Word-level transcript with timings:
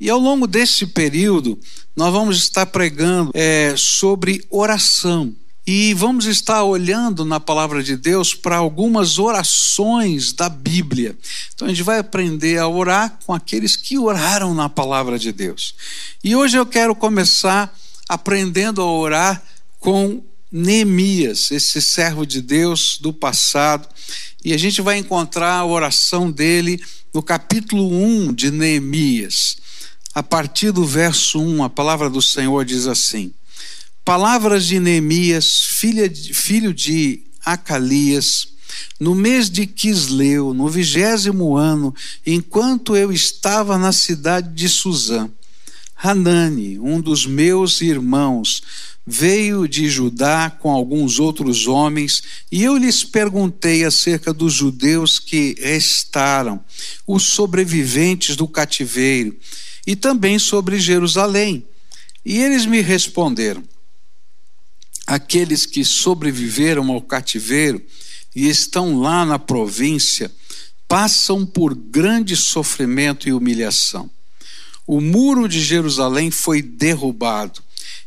E 0.00 0.08
ao 0.08 0.18
longo 0.18 0.46
desse 0.46 0.86
período, 0.86 1.58
nós 1.96 2.12
vamos 2.12 2.38
estar 2.38 2.66
pregando 2.66 3.30
é, 3.34 3.74
sobre 3.76 4.44
oração. 4.50 5.34
E 5.66 5.92
vamos 5.92 6.24
estar 6.24 6.62
olhando 6.64 7.26
na 7.26 7.38
palavra 7.38 7.82
de 7.82 7.94
Deus 7.94 8.32
para 8.32 8.56
algumas 8.56 9.18
orações 9.18 10.32
da 10.32 10.48
Bíblia. 10.48 11.14
Então 11.54 11.66
a 11.66 11.70
gente 11.70 11.82
vai 11.82 11.98
aprender 11.98 12.56
a 12.56 12.66
orar 12.66 13.18
com 13.26 13.34
aqueles 13.34 13.76
que 13.76 13.98
oraram 13.98 14.54
na 14.54 14.70
palavra 14.70 15.18
de 15.18 15.30
Deus. 15.30 15.74
E 16.24 16.34
hoje 16.34 16.56
eu 16.56 16.64
quero 16.64 16.94
começar 16.94 17.76
aprendendo 18.08 18.80
a 18.80 18.90
orar 18.90 19.42
com 19.78 20.22
Neemias, 20.50 21.50
esse 21.50 21.82
servo 21.82 22.24
de 22.24 22.40
Deus 22.40 22.96
do 22.98 23.12
passado. 23.12 23.86
E 24.42 24.54
a 24.54 24.56
gente 24.56 24.80
vai 24.80 24.96
encontrar 24.96 25.52
a 25.52 25.66
oração 25.66 26.30
dele 26.30 26.82
no 27.12 27.22
capítulo 27.22 27.92
1 27.92 28.32
de 28.32 28.50
Neemias. 28.50 29.58
A 30.18 30.22
partir 30.24 30.72
do 30.72 30.84
verso 30.84 31.38
1, 31.38 31.62
a 31.62 31.70
palavra 31.70 32.10
do 32.10 32.20
Senhor 32.20 32.64
diz 32.64 32.88
assim: 32.88 33.32
Palavras 34.04 34.66
de 34.66 34.80
Neemias, 34.80 35.60
filho 35.70 36.74
de 36.74 37.22
Acalias, 37.44 38.48
no 38.98 39.14
mês 39.14 39.48
de 39.48 39.64
Quisleu, 39.64 40.52
no 40.52 40.68
vigésimo 40.68 41.56
ano, 41.56 41.94
enquanto 42.26 42.96
eu 42.96 43.12
estava 43.12 43.78
na 43.78 43.92
cidade 43.92 44.52
de 44.54 44.68
Suzã, 44.68 45.30
Hanani, 45.94 46.80
um 46.80 47.00
dos 47.00 47.24
meus 47.24 47.80
irmãos, 47.80 48.60
veio 49.06 49.68
de 49.68 49.88
Judá 49.88 50.50
com 50.50 50.72
alguns 50.72 51.20
outros 51.20 51.68
homens, 51.68 52.22
e 52.50 52.64
eu 52.64 52.76
lhes 52.76 53.04
perguntei 53.04 53.84
acerca 53.84 54.32
dos 54.32 54.52
judeus 54.52 55.20
que 55.20 55.54
restaram, 55.60 56.60
os 57.06 57.22
sobreviventes 57.22 58.34
do 58.34 58.48
cativeiro, 58.48 59.38
e 59.88 59.96
também 59.96 60.38
sobre 60.38 60.78
Jerusalém. 60.78 61.66
E 62.22 62.36
eles 62.36 62.66
me 62.66 62.82
responderam: 62.82 63.64
aqueles 65.06 65.64
que 65.64 65.82
sobreviveram 65.82 66.92
ao 66.92 67.00
cativeiro 67.00 67.82
e 68.36 68.50
estão 68.50 69.00
lá 69.00 69.24
na 69.24 69.38
província 69.38 70.30
passam 70.86 71.46
por 71.46 71.74
grande 71.74 72.36
sofrimento 72.36 73.30
e 73.30 73.32
humilhação. 73.32 74.10
O 74.86 75.00
muro 75.00 75.48
de 75.48 75.62
Jerusalém 75.62 76.30
foi 76.30 76.60
derrubado 76.60 77.62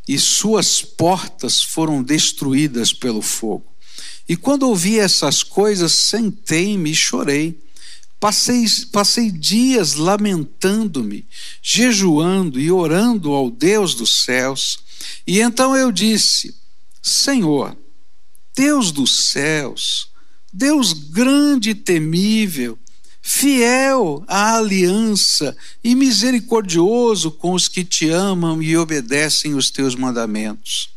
e 0.07 0.19
suas 0.19 0.83
portas 0.83 1.63
foram 1.63 2.03
destruídas 2.03 2.93
pelo 2.93 3.23
fogo. 3.23 3.65
E 4.29 4.37
quando 4.37 4.69
ouvi 4.69 4.99
essas 4.99 5.41
coisas, 5.41 5.93
sentei-me 5.93 6.91
e 6.91 6.95
chorei. 6.95 7.59
Passei, 8.21 8.65
passei 8.91 9.31
dias 9.31 9.95
lamentando-me, 9.95 11.25
jejuando 11.59 12.59
e 12.59 12.71
orando 12.71 13.31
ao 13.31 13.49
Deus 13.49 13.95
dos 13.95 14.21
céus. 14.23 14.77
E 15.25 15.39
então 15.39 15.75
eu 15.75 15.91
disse: 15.91 16.55
Senhor, 17.01 17.75
Deus 18.55 18.91
dos 18.91 19.31
céus, 19.31 20.07
Deus 20.53 20.93
grande 20.93 21.71
e 21.71 21.75
temível, 21.75 22.77
fiel 23.23 24.23
à 24.27 24.55
aliança 24.57 25.57
e 25.83 25.95
misericordioso 25.95 27.31
com 27.31 27.53
os 27.53 27.67
que 27.67 27.83
te 27.83 28.07
amam 28.07 28.61
e 28.61 28.77
obedecem 28.77 29.55
os 29.55 29.71
teus 29.71 29.95
mandamentos. 29.95 30.91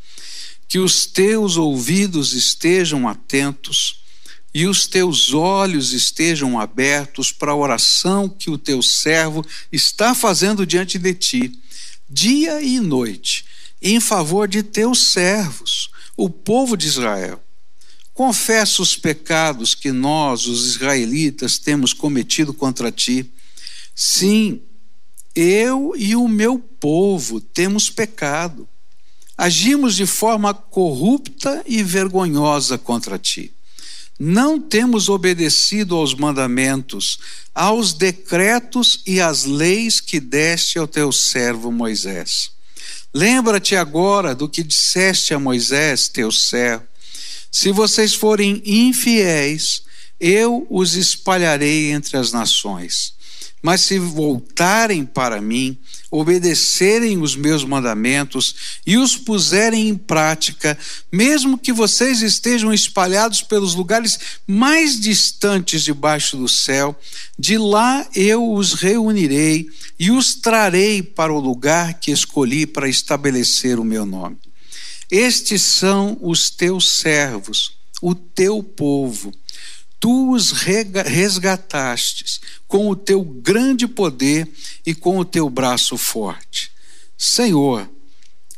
Que 0.68 0.78
os 0.78 1.06
teus 1.06 1.56
ouvidos 1.56 2.34
estejam 2.34 3.08
atentos 3.08 4.03
e 4.54 4.66
os 4.66 4.86
teus 4.86 5.34
olhos 5.34 5.92
estejam 5.92 6.60
abertos 6.60 7.32
para 7.32 7.50
a 7.50 7.56
oração 7.56 8.28
que 8.28 8.48
o 8.48 8.56
teu 8.56 8.80
servo 8.80 9.44
está 9.72 10.14
fazendo 10.14 10.64
diante 10.64 10.96
de 10.96 11.12
ti, 11.12 11.60
dia 12.08 12.62
e 12.62 12.78
noite, 12.78 13.44
em 13.82 13.98
favor 13.98 14.46
de 14.46 14.62
teus 14.62 15.10
servos 15.10 15.90
o 16.16 16.30
povo 16.30 16.76
de 16.76 16.86
Israel. 16.86 17.42
Confessa 18.12 18.80
os 18.80 18.94
pecados 18.96 19.74
que 19.74 19.90
nós, 19.90 20.46
os 20.46 20.68
israelitas, 20.68 21.58
temos 21.58 21.92
cometido 21.92 22.54
contra 22.54 22.92
ti. 22.92 23.28
Sim, 23.92 24.62
eu 25.34 25.94
e 25.96 26.14
o 26.14 26.28
meu 26.28 26.60
povo 26.60 27.40
temos 27.40 27.90
pecado. 27.90 28.68
Agimos 29.36 29.96
de 29.96 30.06
forma 30.06 30.54
corrupta 30.54 31.64
e 31.66 31.82
vergonhosa 31.82 32.78
contra 32.78 33.18
ti. 33.18 33.53
Não 34.18 34.60
temos 34.60 35.08
obedecido 35.08 35.96
aos 35.96 36.14
mandamentos, 36.14 37.18
aos 37.54 37.92
decretos 37.92 39.02
e 39.06 39.20
às 39.20 39.44
leis 39.44 40.00
que 40.00 40.20
deste 40.20 40.78
ao 40.78 40.86
teu 40.86 41.10
servo 41.10 41.72
Moisés. 41.72 42.50
Lembra-te 43.12 43.76
agora 43.76 44.34
do 44.34 44.48
que 44.48 44.62
disseste 44.62 45.34
a 45.34 45.38
Moisés, 45.38 46.08
teu 46.08 46.30
servo. 46.30 46.84
Se 47.50 47.70
vocês 47.70 48.14
forem 48.14 48.62
infiéis, 48.64 49.82
eu 50.18 50.66
os 50.70 50.94
espalharei 50.94 51.92
entre 51.92 52.16
as 52.16 52.32
nações. 52.32 53.14
Mas 53.64 53.80
se 53.80 53.98
voltarem 53.98 55.06
para 55.06 55.40
mim, 55.40 55.78
obedecerem 56.10 57.22
os 57.22 57.34
meus 57.34 57.64
mandamentos 57.64 58.54
e 58.86 58.98
os 58.98 59.16
puserem 59.16 59.88
em 59.88 59.96
prática, 59.96 60.76
mesmo 61.10 61.56
que 61.56 61.72
vocês 61.72 62.20
estejam 62.20 62.74
espalhados 62.74 63.40
pelos 63.40 63.74
lugares 63.74 64.18
mais 64.46 65.00
distantes 65.00 65.82
debaixo 65.82 66.36
do 66.36 66.46
céu, 66.46 66.94
de 67.38 67.56
lá 67.56 68.06
eu 68.14 68.52
os 68.52 68.74
reunirei 68.74 69.66
e 69.98 70.10
os 70.10 70.34
trarei 70.34 71.02
para 71.02 71.32
o 71.32 71.40
lugar 71.40 71.94
que 71.94 72.10
escolhi 72.10 72.66
para 72.66 72.86
estabelecer 72.86 73.80
o 73.80 73.84
meu 73.84 74.04
nome. 74.04 74.36
Estes 75.10 75.62
são 75.62 76.18
os 76.20 76.50
teus 76.50 76.98
servos, 76.98 77.72
o 78.02 78.14
teu 78.14 78.62
povo 78.62 79.32
tu 80.00 80.32
os 80.32 80.52
resgatastes 80.52 82.40
com 82.66 82.88
o 82.88 82.96
teu 82.96 83.22
grande 83.22 83.86
poder 83.86 84.50
e 84.84 84.94
com 84.94 85.18
o 85.18 85.24
teu 85.24 85.48
braço 85.48 85.96
forte. 85.96 86.70
Senhor, 87.16 87.88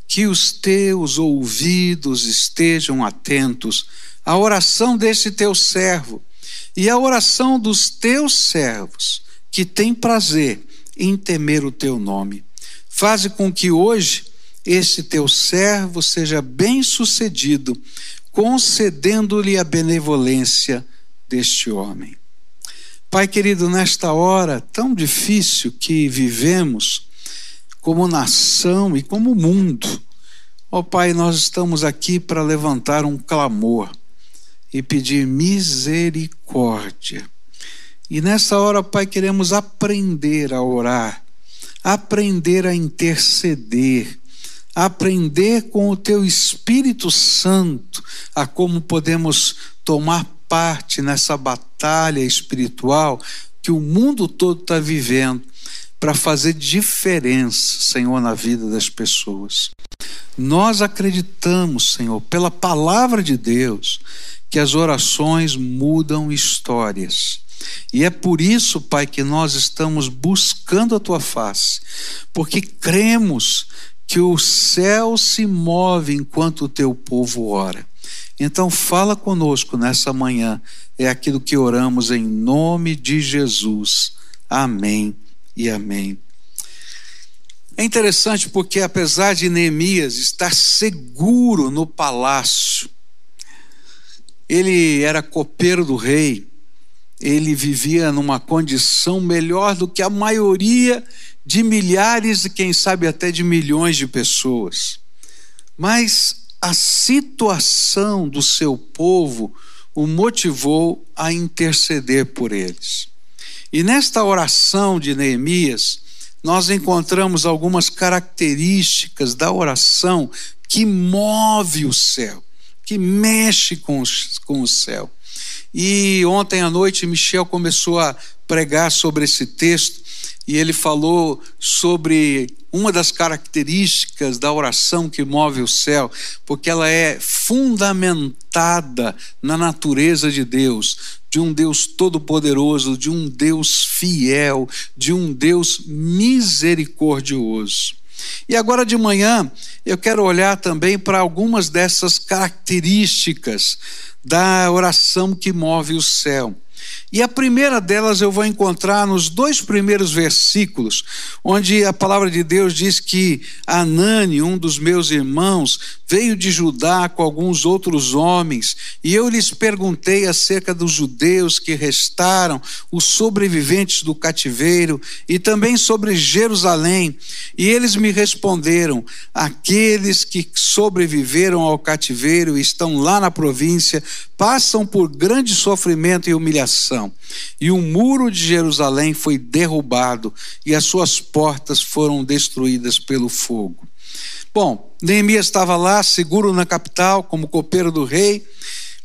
que 0.09 0.27
os 0.27 0.53
teus 0.53 1.19
ouvidos 1.19 2.25
estejam 2.25 3.05
atentos 3.05 3.87
à 4.25 4.37
oração 4.37 4.97
deste 4.97 5.31
teu 5.31 5.55
servo 5.55 6.23
e 6.77 6.89
à 6.89 6.99
oração 6.99 7.59
dos 7.59 7.91
teus 7.91 8.35
servos, 8.35 9.23
que 9.51 9.65
têm 9.65 9.95
prazer 9.95 10.67
em 10.97 11.17
temer 11.17 11.65
o 11.65 11.73
teu 11.73 11.99
nome. 11.99 12.45
Faze 12.89 13.31
com 13.31 13.53
que 13.53 13.71
hoje 13.71 14.25
este 14.65 15.03
teu 15.03 15.29
servo 15.29 16.03
seja 16.03 16.43
bem-sucedido, 16.43 17.81
concedendo-lhe 18.33 19.57
a 19.57 19.65
benevolência 19.65 20.85
deste 21.29 21.71
homem. 21.71 22.17
Pai 23.11 23.29
querido, 23.29 23.71
nesta 23.71 24.13
hora 24.13 24.61
tão 24.61 24.95
difícil 24.95 25.73
que 25.73 26.09
vivemos, 26.09 27.09
como 27.81 28.09
nação 28.09 28.97
e 28.97 29.03
como 29.03 29.35
mundo, 29.35 30.03
ó 30.71 30.83
Pai, 30.83 31.13
nós 31.13 31.37
estamos 31.37 31.85
aqui 31.85 32.19
para 32.19 32.43
levantar 32.43 33.05
um 33.05 33.17
clamor 33.17 33.91
e 34.73 34.83
pedir 34.83 35.27
misericórdia. 35.27 37.25
E 38.11 38.21
nessa 38.21 38.59
hora, 38.59 38.83
Pai, 38.83 39.07
queremos 39.07 39.53
aprender 39.53 40.53
a 40.53 40.63
orar, 40.63 41.25
aprender 41.83 42.67
a 42.67 42.75
interceder, 42.75 44.19
aprender 44.75 45.71
com 45.71 45.89
o 45.89 45.97
Teu 45.97 46.25
Espírito 46.25 47.11
Santo 47.11 48.03
a 48.35 48.47
como 48.47 48.81
podemos 48.81 49.57
tomar 49.85 50.36
parte 50.49 51.03
nessa 51.03 51.37
batalha 51.37 52.21
espiritual 52.21 53.21
que 53.63 53.71
o 53.71 53.81
mundo 53.81 54.29
todo 54.29 54.61
está 54.61 54.79
vivendo 54.79 55.43
para 55.99 56.15
fazer 56.15 56.53
diferença, 56.53 57.81
Senhor, 57.81 58.21
na 58.21 58.35
vida 58.35 58.69
das 58.71 58.89
pessoas. 58.89 59.71
Nós 60.37 60.83
acreditamos, 60.83 61.93
Senhor, 61.93 62.21
pela 62.21 62.51
palavra 62.51 63.23
de 63.23 63.37
Deus, 63.37 63.99
que 64.51 64.59
as 64.59 64.75
orações 64.75 65.57
mudam 65.57 66.31
histórias. 66.31 67.41
E 67.93 68.05
é 68.05 68.11
por 68.11 68.41
isso, 68.41 68.81
Pai, 68.81 69.07
que 69.07 69.23
nós 69.23 69.55
estamos 69.55 70.09
buscando 70.09 70.95
a 70.95 71.01
tua 71.01 71.21
face, 71.21 71.81
porque 72.33 72.61
cremos 72.61 73.67
que 74.07 74.21
o 74.21 74.39
céu 74.39 75.17
se 75.17 75.47
move 75.47 76.15
enquanto 76.15 76.67
o 76.67 76.69
teu 76.69 76.95
povo 76.95 77.49
ora. 77.49 77.85
Então, 78.39 78.69
fala 78.69 79.17
conosco 79.17 79.79
nessa 79.79 80.13
manhã, 80.13 80.61
é 80.99 81.09
aquilo 81.09 81.41
que 81.41 81.57
oramos 81.57 82.11
em 82.11 82.23
nome 82.23 82.95
de 82.95 83.21
Jesus. 83.21 84.13
Amém 84.49 85.17
e 85.57 85.71
amém. 85.71 86.19
É 87.77 87.85
interessante 87.85 88.49
porque, 88.49 88.81
apesar 88.81 89.35
de 89.35 89.49
Neemias 89.51 90.17
estar 90.17 90.55
seguro 90.55 91.71
no 91.71 91.87
palácio, 91.87 92.89
ele 94.49 95.03
era 95.03 95.23
copeiro 95.23 95.85
do 95.85 95.97
rei, 95.97 96.47
ele 97.21 97.55
vivia 97.55 98.13
numa 98.13 98.39
condição 98.39 99.21
melhor 99.21 99.75
do 99.75 99.89
que 99.89 100.03
a 100.03 100.11
maioria 100.11 101.05
de 101.45 101.63
milhares 101.63 102.45
e 102.45 102.51
quem 102.51 102.73
sabe 102.73 103.07
até 103.07 103.31
de 103.31 103.43
milhões 103.43 103.97
de 103.97 104.07
pessoas. 104.07 105.01
Mas 105.77 106.46
a 106.61 106.75
situação 106.75 108.29
do 108.29 108.43
seu 108.43 108.77
povo 108.77 109.55
o 109.95 110.07
motivou 110.07 111.07
a 111.17 111.33
interceder 111.33 112.27
por 112.27 112.53
eles. 112.53 113.09
E 113.73 113.83
nesta 113.83 114.23
oração 114.23 115.01
de 115.01 115.15
Neemias, 115.15 116.01
nós 116.43 116.71
encontramos 116.71 117.47
algumas 117.47 117.89
características 117.89 119.35
da 119.35 119.51
oração 119.51 120.31
que 120.69 120.85
move 120.85 121.87
o 121.87 121.93
céu, 121.93 122.43
que 122.85 122.99
mexe 122.99 123.77
com, 123.77 124.03
com 124.45 124.61
o 124.61 124.69
céu. 124.69 125.11
E 125.75 126.25
ontem 126.27 126.61
à 126.61 126.71
noite, 126.71 127.07
Michel 127.07 127.45
começou 127.45 127.99
a 127.99 128.15
pregar 128.47 128.93
sobre 128.93 129.25
esse 129.25 129.47
texto 129.47 130.03
e 130.47 130.57
ele 130.57 130.73
falou 130.73 131.43
sobre 131.59 132.47
uma 132.77 132.93
das 132.93 133.11
características 133.11 134.39
da 134.39 134.53
oração 134.53 135.09
que 135.09 135.25
move 135.25 135.63
o 135.63 135.69
céu, 135.69 136.11
porque 136.45 136.69
ela 136.69 136.87
é 136.89 137.19
fundamentada 137.19 139.17
na 139.41 139.57
natureza 139.57 140.31
de 140.31 140.45
Deus, 140.45 141.19
de 141.31 141.41
um 141.41 141.53
Deus 141.53 141.87
todo-poderoso, 141.87 142.99
de 142.99 143.09
um 143.09 143.29
Deus 143.29 143.85
fiel, 143.85 144.69
de 144.97 145.13
um 145.13 145.33
Deus 145.33 145.83
misericordioso. 145.87 147.95
E 148.49 148.57
agora 148.57 148.85
de 148.85 148.97
manhã 148.97 149.51
eu 149.85 149.99
quero 149.99 150.23
olhar 150.23 150.57
também 150.57 150.99
para 150.99 151.19
algumas 151.19 151.69
dessas 151.69 152.19
características 152.19 153.79
da 154.25 154.71
oração 154.71 155.35
que 155.35 155.53
move 155.53 155.95
o 155.95 156.03
céu. 156.03 156.55
E 157.13 157.23
a 157.23 157.29
primeira 157.29 157.81
delas 157.81 158.21
eu 158.21 158.31
vou 158.31 158.45
encontrar 158.45 159.07
nos 159.07 159.29
dois 159.29 159.61
primeiros 159.61 160.13
versículos, 160.13 161.05
onde 161.43 161.85
a 161.85 161.93
palavra 161.93 162.31
de 162.31 162.43
Deus 162.43 162.75
diz 162.75 163.01
que 163.01 163.43
Anani, 163.67 164.43
um 164.43 164.59
dos 164.59 164.79
meus 164.79 165.11
irmãos, 165.11 165.79
veio 166.09 166.37
de 166.37 166.51
Judá 166.51 167.09
com 167.09 167.23
alguns 167.23 167.65
outros 167.65 168.15
homens, 168.15 168.77
e 169.03 169.15
eu 169.15 169.29
lhes 169.29 169.51
perguntei 169.51 170.27
acerca 170.27 170.75
dos 170.75 170.93
judeus 170.93 171.59
que 171.59 171.75
restaram, 171.75 172.61
os 172.93 173.05
sobreviventes 173.05 174.03
do 174.03 174.15
cativeiro, 174.15 175.01
e 175.29 175.39
também 175.39 175.77
sobre 175.77 176.15
Jerusalém. 176.15 177.17
E 177.57 177.69
eles 177.69 177.97
me 177.97 178.11
responderam: 178.11 179.05
aqueles 179.35 180.25
que 180.25 180.49
sobreviveram 180.55 181.61
ao 181.61 181.79
cativeiro 181.79 182.57
e 182.57 182.61
estão 182.61 182.99
lá 182.99 183.21
na 183.21 183.31
província 183.31 184.03
passam 184.37 184.87
por 184.87 185.09
grande 185.09 185.55
sofrimento 185.55 186.29
e 186.29 186.35
humilhação. 186.35 186.66
E 187.61 187.71
o 187.71 187.81
muro 187.81 188.31
de 188.31 188.39
Jerusalém 188.39 189.15
foi 189.15 189.39
derrubado 189.39 190.33
e 190.65 190.75
as 190.75 190.85
suas 190.85 191.21
portas 191.21 191.81
foram 191.81 192.25
destruídas 192.25 192.99
pelo 192.99 193.29
fogo. 193.29 193.87
Bom, 194.55 194.97
Neemias 195.03 195.47
estava 195.47 195.77
lá, 195.77 196.03
seguro 196.03 196.53
na 196.53 196.65
capital, 196.65 197.23
como 197.23 197.49
copeiro 197.49 197.93
do 197.93 198.05
rei, 198.05 198.47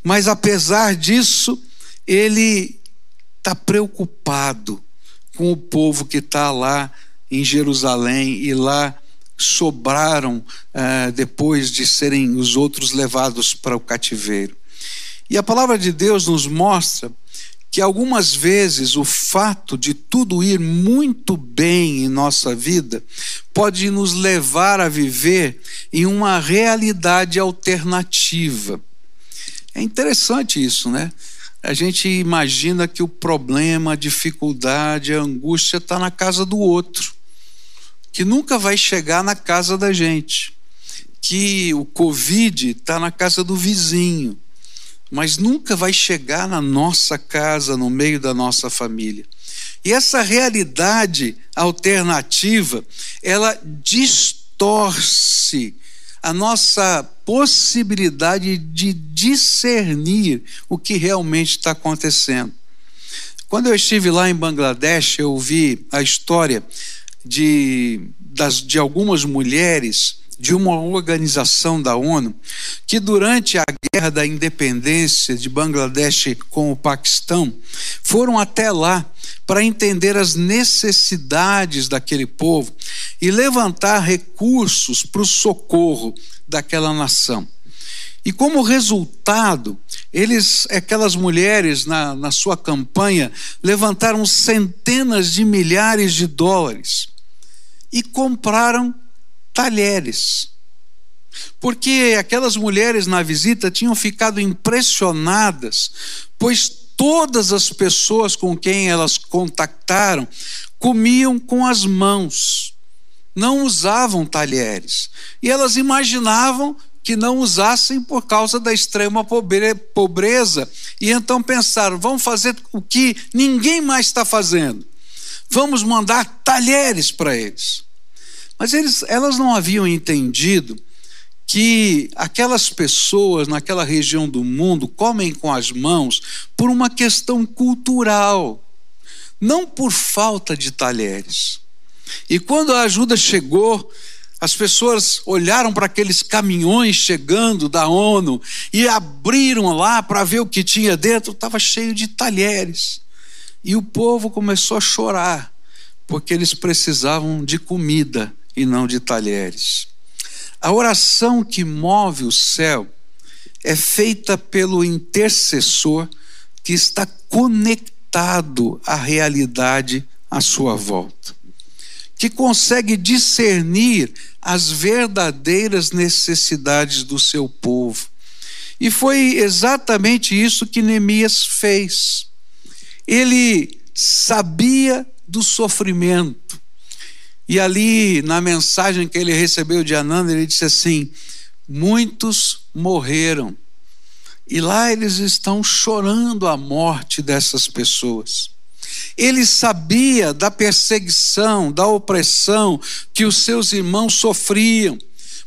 mas 0.02 0.26
apesar 0.26 0.96
disso, 0.96 1.62
ele 2.06 2.80
está 3.38 3.54
preocupado 3.54 4.82
com 5.36 5.52
o 5.52 5.56
povo 5.56 6.04
que 6.04 6.18
está 6.18 6.50
lá 6.50 6.90
em 7.30 7.44
Jerusalém 7.44 8.42
e 8.42 8.54
lá 8.54 8.94
sobraram 9.36 10.36
uh, 10.38 11.12
depois 11.12 11.70
de 11.70 11.86
serem 11.86 12.36
os 12.36 12.56
outros 12.56 12.92
levados 12.92 13.54
para 13.54 13.76
o 13.76 13.80
cativeiro. 13.80 14.56
E 15.28 15.36
a 15.36 15.42
palavra 15.42 15.78
de 15.78 15.92
Deus 15.92 16.26
nos 16.26 16.46
mostra 16.46 17.10
que 17.72 17.80
algumas 17.80 18.34
vezes 18.34 18.96
o 18.96 19.04
fato 19.04 19.78
de 19.78 19.94
tudo 19.94 20.44
ir 20.44 20.60
muito 20.60 21.38
bem 21.38 22.04
em 22.04 22.08
nossa 22.08 22.54
vida 22.54 23.02
pode 23.54 23.88
nos 23.88 24.12
levar 24.12 24.78
a 24.78 24.90
viver 24.90 25.58
em 25.90 26.04
uma 26.04 26.38
realidade 26.38 27.38
alternativa. 27.38 28.78
É 29.74 29.80
interessante 29.80 30.62
isso, 30.62 30.90
né? 30.90 31.10
A 31.62 31.72
gente 31.72 32.06
imagina 32.10 32.86
que 32.86 33.02
o 33.02 33.08
problema, 33.08 33.94
a 33.94 33.96
dificuldade, 33.96 35.14
a 35.14 35.22
angústia 35.22 35.78
está 35.78 35.98
na 35.98 36.10
casa 36.10 36.44
do 36.44 36.58
outro, 36.58 37.14
que 38.12 38.22
nunca 38.22 38.58
vai 38.58 38.76
chegar 38.76 39.24
na 39.24 39.34
casa 39.34 39.78
da 39.78 39.94
gente, 39.94 40.52
que 41.22 41.72
o 41.72 41.86
Covid 41.86 42.72
está 42.72 43.00
na 43.00 43.10
casa 43.10 43.42
do 43.42 43.56
vizinho 43.56 44.38
mas 45.12 45.36
nunca 45.36 45.76
vai 45.76 45.92
chegar 45.92 46.48
na 46.48 46.62
nossa 46.62 47.18
casa, 47.18 47.76
no 47.76 47.90
meio 47.90 48.18
da 48.18 48.32
nossa 48.32 48.70
família. 48.70 49.26
E 49.84 49.92
essa 49.92 50.22
realidade 50.22 51.36
alternativa, 51.54 52.82
ela 53.22 53.60
distorce 53.84 55.74
a 56.22 56.32
nossa 56.32 57.04
possibilidade 57.26 58.56
de 58.56 58.94
discernir 58.94 60.42
o 60.66 60.78
que 60.78 60.96
realmente 60.96 61.58
está 61.58 61.72
acontecendo. 61.72 62.54
Quando 63.48 63.66
eu 63.66 63.74
estive 63.74 64.10
lá 64.10 64.30
em 64.30 64.34
Bangladesh, 64.34 65.18
eu 65.18 65.38
vi 65.38 65.86
a 65.92 66.00
história 66.00 66.64
de, 67.22 68.08
das, 68.18 68.62
de 68.62 68.78
algumas 68.78 69.26
mulheres 69.26 70.21
de 70.42 70.56
uma 70.56 70.74
organização 70.74 71.80
da 71.80 71.94
ONU 71.94 72.34
que, 72.84 72.98
durante 72.98 73.58
a 73.58 73.64
guerra 73.94 74.10
da 74.10 74.26
independência 74.26 75.36
de 75.36 75.48
Bangladesh 75.48 76.34
com 76.50 76.72
o 76.72 76.76
Paquistão, 76.76 77.54
foram 78.02 78.36
até 78.36 78.72
lá 78.72 79.08
para 79.46 79.62
entender 79.62 80.16
as 80.16 80.34
necessidades 80.34 81.86
daquele 81.86 82.26
povo 82.26 82.74
e 83.20 83.30
levantar 83.30 84.00
recursos 84.00 85.06
para 85.06 85.22
o 85.22 85.26
socorro 85.26 86.12
daquela 86.48 86.92
nação. 86.92 87.46
E 88.24 88.32
como 88.32 88.62
resultado, 88.62 89.78
eles, 90.12 90.66
aquelas 90.72 91.14
mulheres 91.14 91.86
na, 91.86 92.16
na 92.16 92.32
sua 92.32 92.56
campanha, 92.56 93.30
levantaram 93.62 94.26
centenas 94.26 95.30
de 95.30 95.44
milhares 95.44 96.12
de 96.12 96.26
dólares 96.26 97.06
e 97.92 98.02
compraram 98.02 98.92
talheres. 99.52 100.52
Porque 101.60 102.16
aquelas 102.18 102.56
mulheres 102.56 103.06
na 103.06 103.22
visita 103.22 103.70
tinham 103.70 103.94
ficado 103.94 104.40
impressionadas, 104.40 105.90
pois 106.38 106.68
todas 106.96 107.52
as 107.52 107.70
pessoas 107.70 108.36
com 108.36 108.56
quem 108.56 108.90
elas 108.90 109.16
contactaram 109.16 110.28
comiam 110.78 111.38
com 111.38 111.64
as 111.64 111.84
mãos, 111.84 112.74
não 113.34 113.64
usavam 113.64 114.26
talheres. 114.26 115.08
E 115.42 115.50
elas 115.50 115.76
imaginavam 115.76 116.76
que 117.02 117.16
não 117.16 117.38
usassem 117.38 118.00
por 118.00 118.26
causa 118.26 118.60
da 118.60 118.72
extrema 118.72 119.24
pobreza. 119.24 120.68
E 121.00 121.10
então 121.10 121.42
pensaram: 121.42 121.98
vamos 121.98 122.22
fazer 122.22 122.56
o 122.72 122.82
que 122.82 123.16
ninguém 123.32 123.80
mais 123.80 124.06
está 124.06 124.24
fazendo. 124.24 124.86
Vamos 125.50 125.82
mandar 125.82 126.40
talheres 126.44 127.10
para 127.10 127.36
eles. 127.36 127.84
Mas 128.62 128.74
eles, 128.74 129.02
elas 129.08 129.38
não 129.38 129.56
haviam 129.56 129.88
entendido 129.88 130.80
que 131.48 132.08
aquelas 132.14 132.70
pessoas 132.70 133.48
naquela 133.48 133.82
região 133.82 134.28
do 134.28 134.44
mundo 134.44 134.86
comem 134.86 135.34
com 135.34 135.52
as 135.52 135.72
mãos 135.72 136.22
por 136.56 136.70
uma 136.70 136.88
questão 136.88 137.44
cultural, 137.44 138.64
não 139.40 139.66
por 139.66 139.90
falta 139.90 140.56
de 140.56 140.70
talheres. 140.70 141.58
E 142.30 142.38
quando 142.38 142.72
a 142.72 142.82
ajuda 142.82 143.16
chegou, 143.16 143.90
as 144.40 144.54
pessoas 144.54 145.20
olharam 145.26 145.72
para 145.72 145.86
aqueles 145.86 146.22
caminhões 146.22 146.94
chegando 146.94 147.68
da 147.68 147.88
ONU 147.88 148.40
e 148.72 148.86
abriram 148.86 149.72
lá 149.72 150.04
para 150.04 150.22
ver 150.22 150.38
o 150.38 150.46
que 150.46 150.62
tinha 150.62 150.96
dentro, 150.96 151.32
estava 151.32 151.58
cheio 151.58 151.92
de 151.92 152.06
talheres. 152.06 153.00
E 153.64 153.74
o 153.74 153.82
povo 153.82 154.30
começou 154.30 154.76
a 154.76 154.80
chorar, 154.80 155.52
porque 156.06 156.32
eles 156.32 156.54
precisavam 156.54 157.44
de 157.44 157.58
comida 157.58 158.32
e 158.56 158.66
não 158.66 158.86
de 158.86 159.00
talheres. 159.00 159.88
A 160.60 160.72
oração 160.72 161.42
que 161.42 161.64
move 161.64 162.24
o 162.24 162.32
céu 162.32 162.86
é 163.64 163.74
feita 163.74 164.36
pelo 164.36 164.84
intercessor 164.84 166.08
que 166.62 166.72
está 166.72 167.06
conectado 167.28 168.80
à 168.86 168.94
realidade 168.94 170.06
à 170.30 170.40
sua 170.40 170.76
volta, 170.76 171.34
que 172.16 172.30
consegue 172.30 172.96
discernir 172.96 174.12
as 174.40 174.70
verdadeiras 174.70 175.90
necessidades 175.90 177.04
do 177.04 177.18
seu 177.18 177.48
povo. 177.48 178.08
E 178.80 178.90
foi 178.90 179.36
exatamente 179.36 180.34
isso 180.34 180.66
que 180.66 180.82
Neemias 180.82 181.44
fez. 181.44 182.26
Ele 183.06 183.80
sabia 183.94 185.06
do 185.26 185.42
sofrimento, 185.42 186.41
e 187.52 187.60
ali, 187.60 188.22
na 188.22 188.40
mensagem 188.40 189.06
que 189.06 189.18
ele 189.18 189.34
recebeu 189.34 189.84
de 189.84 189.94
Ananda, 189.94 190.32
ele 190.32 190.46
disse 190.46 190.64
assim: 190.64 191.12
muitos 191.68 192.60
morreram. 192.74 193.54
E 194.48 194.58
lá 194.58 194.90
eles 194.90 195.18
estão 195.18 195.62
chorando 195.62 196.48
a 196.48 196.56
morte 196.56 197.20
dessas 197.20 197.68
pessoas. 197.68 198.52
Ele 199.18 199.44
sabia 199.44 200.32
da 200.32 200.50
perseguição, 200.50 201.70
da 201.70 201.86
opressão 201.86 202.80
que 203.12 203.26
os 203.26 203.36
seus 203.36 203.74
irmãos 203.74 204.14
sofriam, 204.14 204.96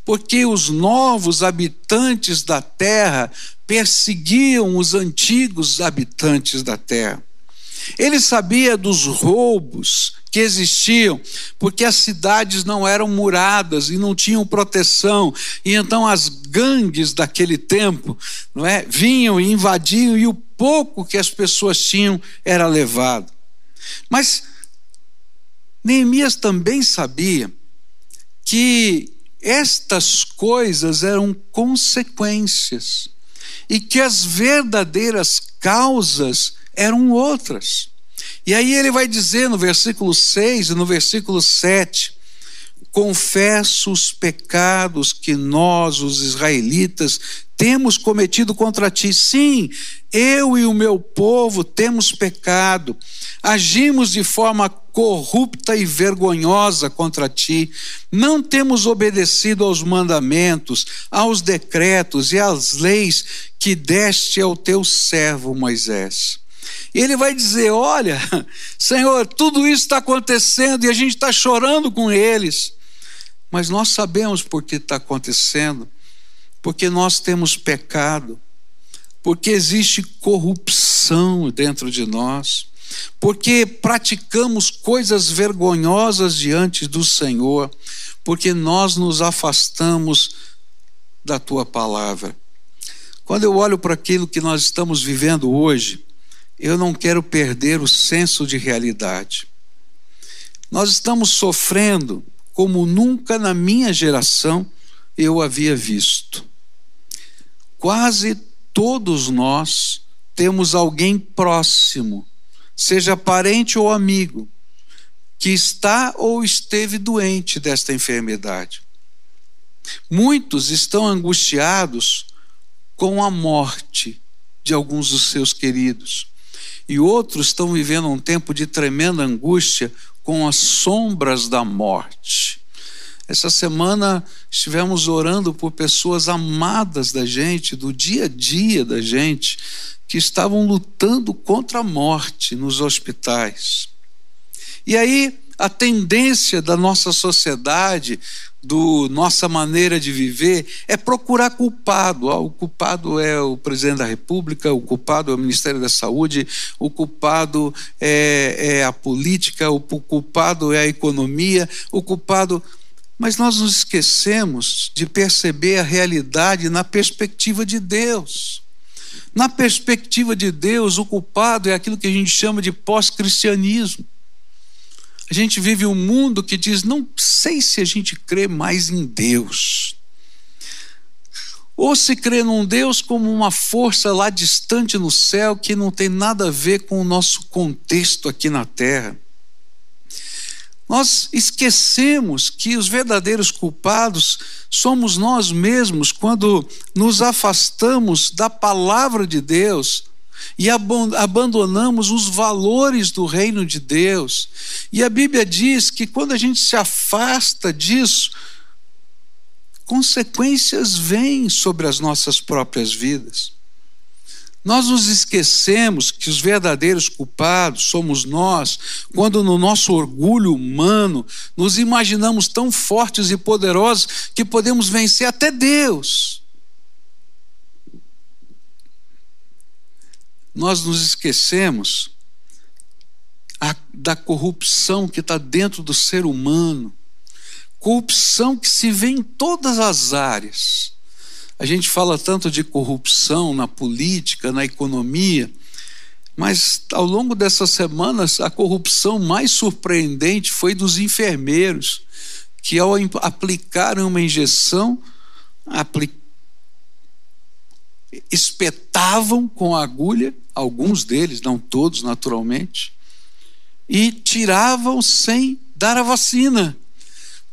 porque 0.05 0.45
os 0.45 0.69
novos 0.69 1.41
habitantes 1.41 2.43
da 2.43 2.61
terra 2.61 3.31
perseguiam 3.65 4.77
os 4.77 4.93
antigos 4.93 5.81
habitantes 5.81 6.61
da 6.61 6.77
terra. 6.77 7.23
Ele 7.97 8.19
sabia 8.19 8.77
dos 8.77 9.05
roubos 9.05 10.13
que 10.31 10.39
existiam, 10.39 11.19
porque 11.57 11.85
as 11.85 11.95
cidades 11.95 12.65
não 12.65 12.87
eram 12.87 13.07
muradas 13.07 13.89
e 13.89 13.97
não 13.97 14.13
tinham 14.13 14.45
proteção, 14.45 15.33
e 15.63 15.73
então 15.73 16.05
as 16.05 16.27
gangues 16.27 17.13
daquele 17.13 17.57
tempo, 17.57 18.17
não 18.53 18.65
é, 18.65 18.83
vinham 18.83 19.39
e 19.39 19.51
invadiam 19.51 20.17
e 20.17 20.27
o 20.27 20.33
pouco 20.33 21.05
que 21.05 21.17
as 21.17 21.29
pessoas 21.29 21.79
tinham 21.79 22.21
era 22.43 22.67
levado. 22.67 23.31
Mas 24.09 24.43
Neemias 25.83 26.35
também 26.35 26.81
sabia 26.81 27.51
que 28.43 29.13
estas 29.41 30.23
coisas 30.23 31.03
eram 31.03 31.33
consequências 31.51 33.07
e 33.69 33.79
que 33.79 34.01
as 34.01 34.25
verdadeiras 34.25 35.39
causas 35.59 36.55
eram 36.75 37.11
outras. 37.11 37.89
E 38.45 38.53
aí 38.53 38.73
ele 38.73 38.91
vai 38.91 39.07
dizer 39.07 39.49
no 39.49 39.57
versículo 39.57 40.13
6 40.13 40.69
e 40.69 40.75
no 40.75 40.85
versículo 40.85 41.41
7: 41.41 42.15
Confesso 42.91 43.91
os 43.91 44.11
pecados 44.13 45.11
que 45.11 45.35
nós, 45.35 45.99
os 45.99 46.21
israelitas, 46.21 47.19
temos 47.57 47.97
cometido 47.97 48.53
contra 48.53 48.91
ti. 48.91 49.13
Sim, 49.13 49.69
eu 50.11 50.57
e 50.57 50.65
o 50.65 50.73
meu 50.73 50.99
povo 50.99 51.63
temos 51.63 52.11
pecado, 52.11 52.95
agimos 53.41 54.11
de 54.11 54.23
forma 54.23 54.69
corrupta 54.69 55.75
e 55.75 55.83
vergonhosa 55.83 56.89
contra 56.89 57.27
ti, 57.27 57.69
não 58.09 58.41
temos 58.41 58.85
obedecido 58.85 59.65
aos 59.65 59.83
mandamentos, 59.83 60.85
aos 61.11 61.41
decretos 61.41 62.31
e 62.31 62.39
às 62.39 62.71
leis 62.73 63.25
que 63.59 63.75
deste 63.75 64.39
ao 64.39 64.55
teu 64.55 64.85
servo 64.85 65.53
Moisés. 65.53 66.44
E 66.95 67.01
ele 67.01 67.17
vai 67.17 67.35
dizer: 67.35 67.71
Olha, 67.71 68.17
Senhor, 68.79 69.27
tudo 69.27 69.67
isso 69.67 69.83
está 69.83 69.97
acontecendo 69.97 70.85
e 70.85 70.89
a 70.89 70.93
gente 70.93 71.15
está 71.15 71.29
chorando 71.29 71.91
com 71.91 72.09
eles. 72.09 72.73
Mas 73.51 73.67
nós 73.67 73.89
sabemos 73.89 74.41
por 74.41 74.63
que 74.63 74.77
está 74.77 74.95
acontecendo. 74.95 75.89
Porque 76.61 76.89
nós 76.89 77.19
temos 77.19 77.57
pecado. 77.57 78.39
Porque 79.21 79.49
existe 79.49 80.01
corrupção 80.01 81.49
dentro 81.49 81.91
de 81.91 82.05
nós. 82.05 82.67
Porque 83.19 83.65
praticamos 83.65 84.71
coisas 84.71 85.29
vergonhosas 85.29 86.33
diante 86.33 86.87
do 86.87 87.03
Senhor. 87.03 87.69
Porque 88.23 88.53
nós 88.53 88.95
nos 88.95 89.21
afastamos 89.21 90.33
da 91.25 91.39
tua 91.39 91.65
palavra. 91.65 92.33
Quando 93.25 93.43
eu 93.43 93.57
olho 93.57 93.77
para 93.77 93.95
aquilo 93.95 94.25
que 94.25 94.39
nós 94.39 94.61
estamos 94.61 95.03
vivendo 95.03 95.51
hoje, 95.51 96.05
eu 96.57 96.77
não 96.77 96.93
quero 96.93 97.21
perder 97.21 97.81
o 97.81 97.87
senso 97.87 98.47
de 98.47 98.57
realidade. 98.57 99.47
Nós 100.71 100.89
estamos 100.89 101.31
sofrendo 101.31 102.25
como 102.53 102.85
nunca 102.85 103.37
na 103.37 103.53
minha 103.53 103.91
geração 103.91 104.69
eu 105.17 105.41
havia 105.41 105.75
visto. 105.75 106.47
Quase 107.77 108.35
todos 108.73 109.29
nós 109.29 110.01
temos 110.33 110.73
alguém 110.73 111.19
próximo, 111.19 112.27
seja 112.75 113.15
parente 113.15 113.77
ou 113.77 113.91
amigo, 113.91 114.49
que 115.37 115.49
está 115.49 116.13
ou 116.17 116.43
esteve 116.43 116.97
doente 116.97 117.59
desta 117.59 117.93
enfermidade. 117.93 118.81
Muitos 120.09 120.71
estão 120.71 121.05
angustiados 121.05 122.27
com 122.95 123.23
a 123.23 123.29
morte 123.29 124.21
de 124.63 124.73
alguns 124.73 125.09
dos 125.09 125.27
seus 125.27 125.53
queridos 125.53 126.33
e 126.87 126.99
outros 126.99 127.47
estão 127.47 127.73
vivendo 127.73 128.07
um 128.07 128.19
tempo 128.19 128.53
de 128.53 128.67
tremenda 128.67 129.23
angústia 129.23 129.91
com 130.23 130.47
as 130.47 130.55
sombras 130.55 131.47
da 131.47 131.63
morte. 131.63 132.61
Essa 133.27 133.49
semana 133.49 134.23
estivemos 134.51 135.07
orando 135.07 135.53
por 135.53 135.71
pessoas 135.71 136.29
amadas 136.29 137.11
da 137.11 137.25
gente, 137.25 137.75
do 137.75 137.91
dia 137.91 138.25
a 138.25 138.27
dia 138.27 138.85
da 138.85 139.01
gente, 139.01 139.57
que 140.07 140.17
estavam 140.17 140.67
lutando 140.67 141.33
contra 141.33 141.79
a 141.79 141.83
morte 141.83 142.55
nos 142.55 142.81
hospitais. 142.81 143.89
E 144.85 144.95
aí, 144.95 145.39
a 145.57 145.69
tendência 145.69 146.61
da 146.61 146.77
nossa 146.77 147.11
sociedade, 147.11 148.19
do 148.65 149.07
nossa 149.09 149.47
maneira 149.47 149.99
de 149.99 150.11
viver 150.11 150.65
é 150.87 150.97
procurar 150.97 151.51
culpado. 151.51 152.27
o 152.27 152.49
culpado 152.49 153.19
é 153.19 153.39
o 153.39 153.55
presidente 153.55 153.99
da 153.99 154.05
República, 154.05 154.73
o 154.73 154.81
culpado 154.81 155.31
é 155.31 155.35
o 155.35 155.37
Ministério 155.37 155.79
da 155.79 155.89
Saúde, 155.89 156.47
o 156.79 156.89
culpado 156.89 157.73
é, 158.01 158.55
é 158.57 158.83
a 158.83 158.91
política, 158.91 159.69
o 159.69 159.79
culpado 159.79 160.73
é 160.73 160.79
a 160.79 160.87
economia, 160.87 161.69
o 161.91 162.01
culpado. 162.01 162.61
Mas 163.17 163.37
nós 163.37 163.61
nos 163.61 163.77
esquecemos 163.77 164.91
de 164.93 165.05
perceber 165.05 165.77
a 165.77 165.83
realidade 165.83 166.69
na 166.69 166.83
perspectiva 166.83 167.65
de 167.65 167.79
Deus. 167.79 168.61
Na 169.33 169.47
perspectiva 169.47 170.35
de 170.35 170.51
Deus, 170.51 170.97
o 170.97 171.05
culpado 171.05 171.69
é 171.69 171.73
aquilo 171.73 171.97
que 171.97 172.07
a 172.07 172.11
gente 172.11 172.29
chama 172.29 172.61
de 172.61 172.71
pós-cristianismo. 172.71 174.05
A 175.29 175.33
gente 175.33 175.59
vive 175.59 175.85
um 175.85 175.95
mundo 175.95 176.43
que 176.43 176.57
diz: 176.57 176.83
não 176.83 177.07
sei 177.17 177.61
se 177.61 177.81
a 177.81 177.85
gente 177.85 178.15
crê 178.15 178.47
mais 178.47 178.89
em 178.89 179.05
Deus. 179.05 179.95
Ou 181.77 181.95
se 181.95 182.15
crê 182.15 182.41
num 182.41 182.63
Deus 182.65 183.01
como 183.01 183.31
uma 183.31 183.51
força 183.51 184.13
lá 184.13 184.29
distante 184.29 184.97
no 184.97 185.11
céu 185.11 185.57
que 185.57 185.75
não 185.75 185.91
tem 185.91 186.07
nada 186.07 186.47
a 186.47 186.51
ver 186.51 186.85
com 186.85 187.01
o 187.01 187.03
nosso 187.03 187.47
contexto 187.47 188.29
aqui 188.29 188.49
na 188.49 188.63
terra. 188.65 189.19
Nós 190.87 191.27
esquecemos 191.33 192.49
que 192.49 192.77
os 192.77 192.87
verdadeiros 192.87 193.49
culpados 193.49 194.37
somos 194.69 195.17
nós 195.17 195.51
mesmos 195.51 196.11
quando 196.11 196.65
nos 196.95 197.21
afastamos 197.21 198.29
da 198.31 198.49
palavra 198.49 199.25
de 199.25 199.41
Deus 199.41 200.03
e 200.57 200.69
abandonamos 200.69 202.09
os 202.11 202.27
valores 202.29 203.11
do 203.11 203.25
reino 203.25 203.65
de 203.65 203.79
Deus. 203.79 204.49
E 204.91 205.03
a 205.03 205.09
Bíblia 205.09 205.45
diz 205.45 205.89
que 205.89 206.07
quando 206.07 206.31
a 206.31 206.37
gente 206.37 206.59
se 206.59 206.75
afasta 206.75 207.71
disso, 207.71 208.31
consequências 209.85 210.97
vêm 210.97 211.49
sobre 211.49 211.87
as 211.87 211.99
nossas 211.99 212.41
próprias 212.41 212.93
vidas. 212.93 213.53
Nós 214.65 214.87
nos 214.87 215.05
esquecemos 215.05 216.09
que 216.09 216.27
os 216.27 216.39
verdadeiros 216.39 217.07
culpados 217.07 217.83
somos 217.83 218.25
nós, 218.25 218.79
quando 219.13 219.43
no 219.43 219.59
nosso 219.59 219.93
orgulho 219.93 220.55
humano 220.55 221.23
nos 221.55 221.77
imaginamos 221.77 222.47
tão 222.47 222.71
fortes 222.71 223.29
e 223.29 223.37
poderosos 223.37 224.07
que 224.33 224.43
podemos 224.43 224.89
vencer 224.89 225.27
até 225.27 225.51
Deus. 225.51 226.41
Nós 230.55 230.83
nos 230.83 231.05
esquecemos 231.05 232.11
a, 233.59 233.75
da 233.93 234.15
corrupção 234.15 235.07
que 235.07 235.19
está 235.19 235.37
dentro 235.37 235.83
do 235.83 235.93
ser 235.93 236.25
humano, 236.25 236.95
corrupção 237.77 238.55
que 238.55 238.69
se 238.69 238.89
vê 238.89 239.09
em 239.09 239.21
todas 239.21 239.79
as 239.79 240.13
áreas. 240.13 240.93
A 241.59 241.65
gente 241.65 241.89
fala 241.89 242.17
tanto 242.17 242.49
de 242.49 242.63
corrupção 242.63 243.53
na 243.53 243.67
política, 243.67 244.51
na 244.51 244.63
economia, 244.63 245.51
mas 246.35 246.81
ao 246.93 247.05
longo 247.05 247.35
dessas 247.35 247.69
semanas 247.71 248.39
a 248.39 248.49
corrupção 248.49 249.19
mais 249.19 249.51
surpreendente 249.51 250.51
foi 250.51 250.73
dos 250.73 250.97
enfermeiros, 250.97 252.01
que 252.61 252.79
ao 252.79 252.93
aplicarem 253.21 254.03
uma 254.03 254.21
injeção, 254.21 255.01
aplicaram 255.65 256.24
espetavam 258.31 259.47
com 259.47 259.75
a 259.75 259.83
agulha, 259.83 260.33
alguns 260.53 261.03
deles, 261.03 261.41
não 261.41 261.57
todos 261.57 262.01
naturalmente, 262.01 262.93
e 263.87 264.11
tiravam 264.11 265.01
sem 265.01 265.59
dar 265.75 265.97
a 265.97 266.03
vacina, 266.03 266.77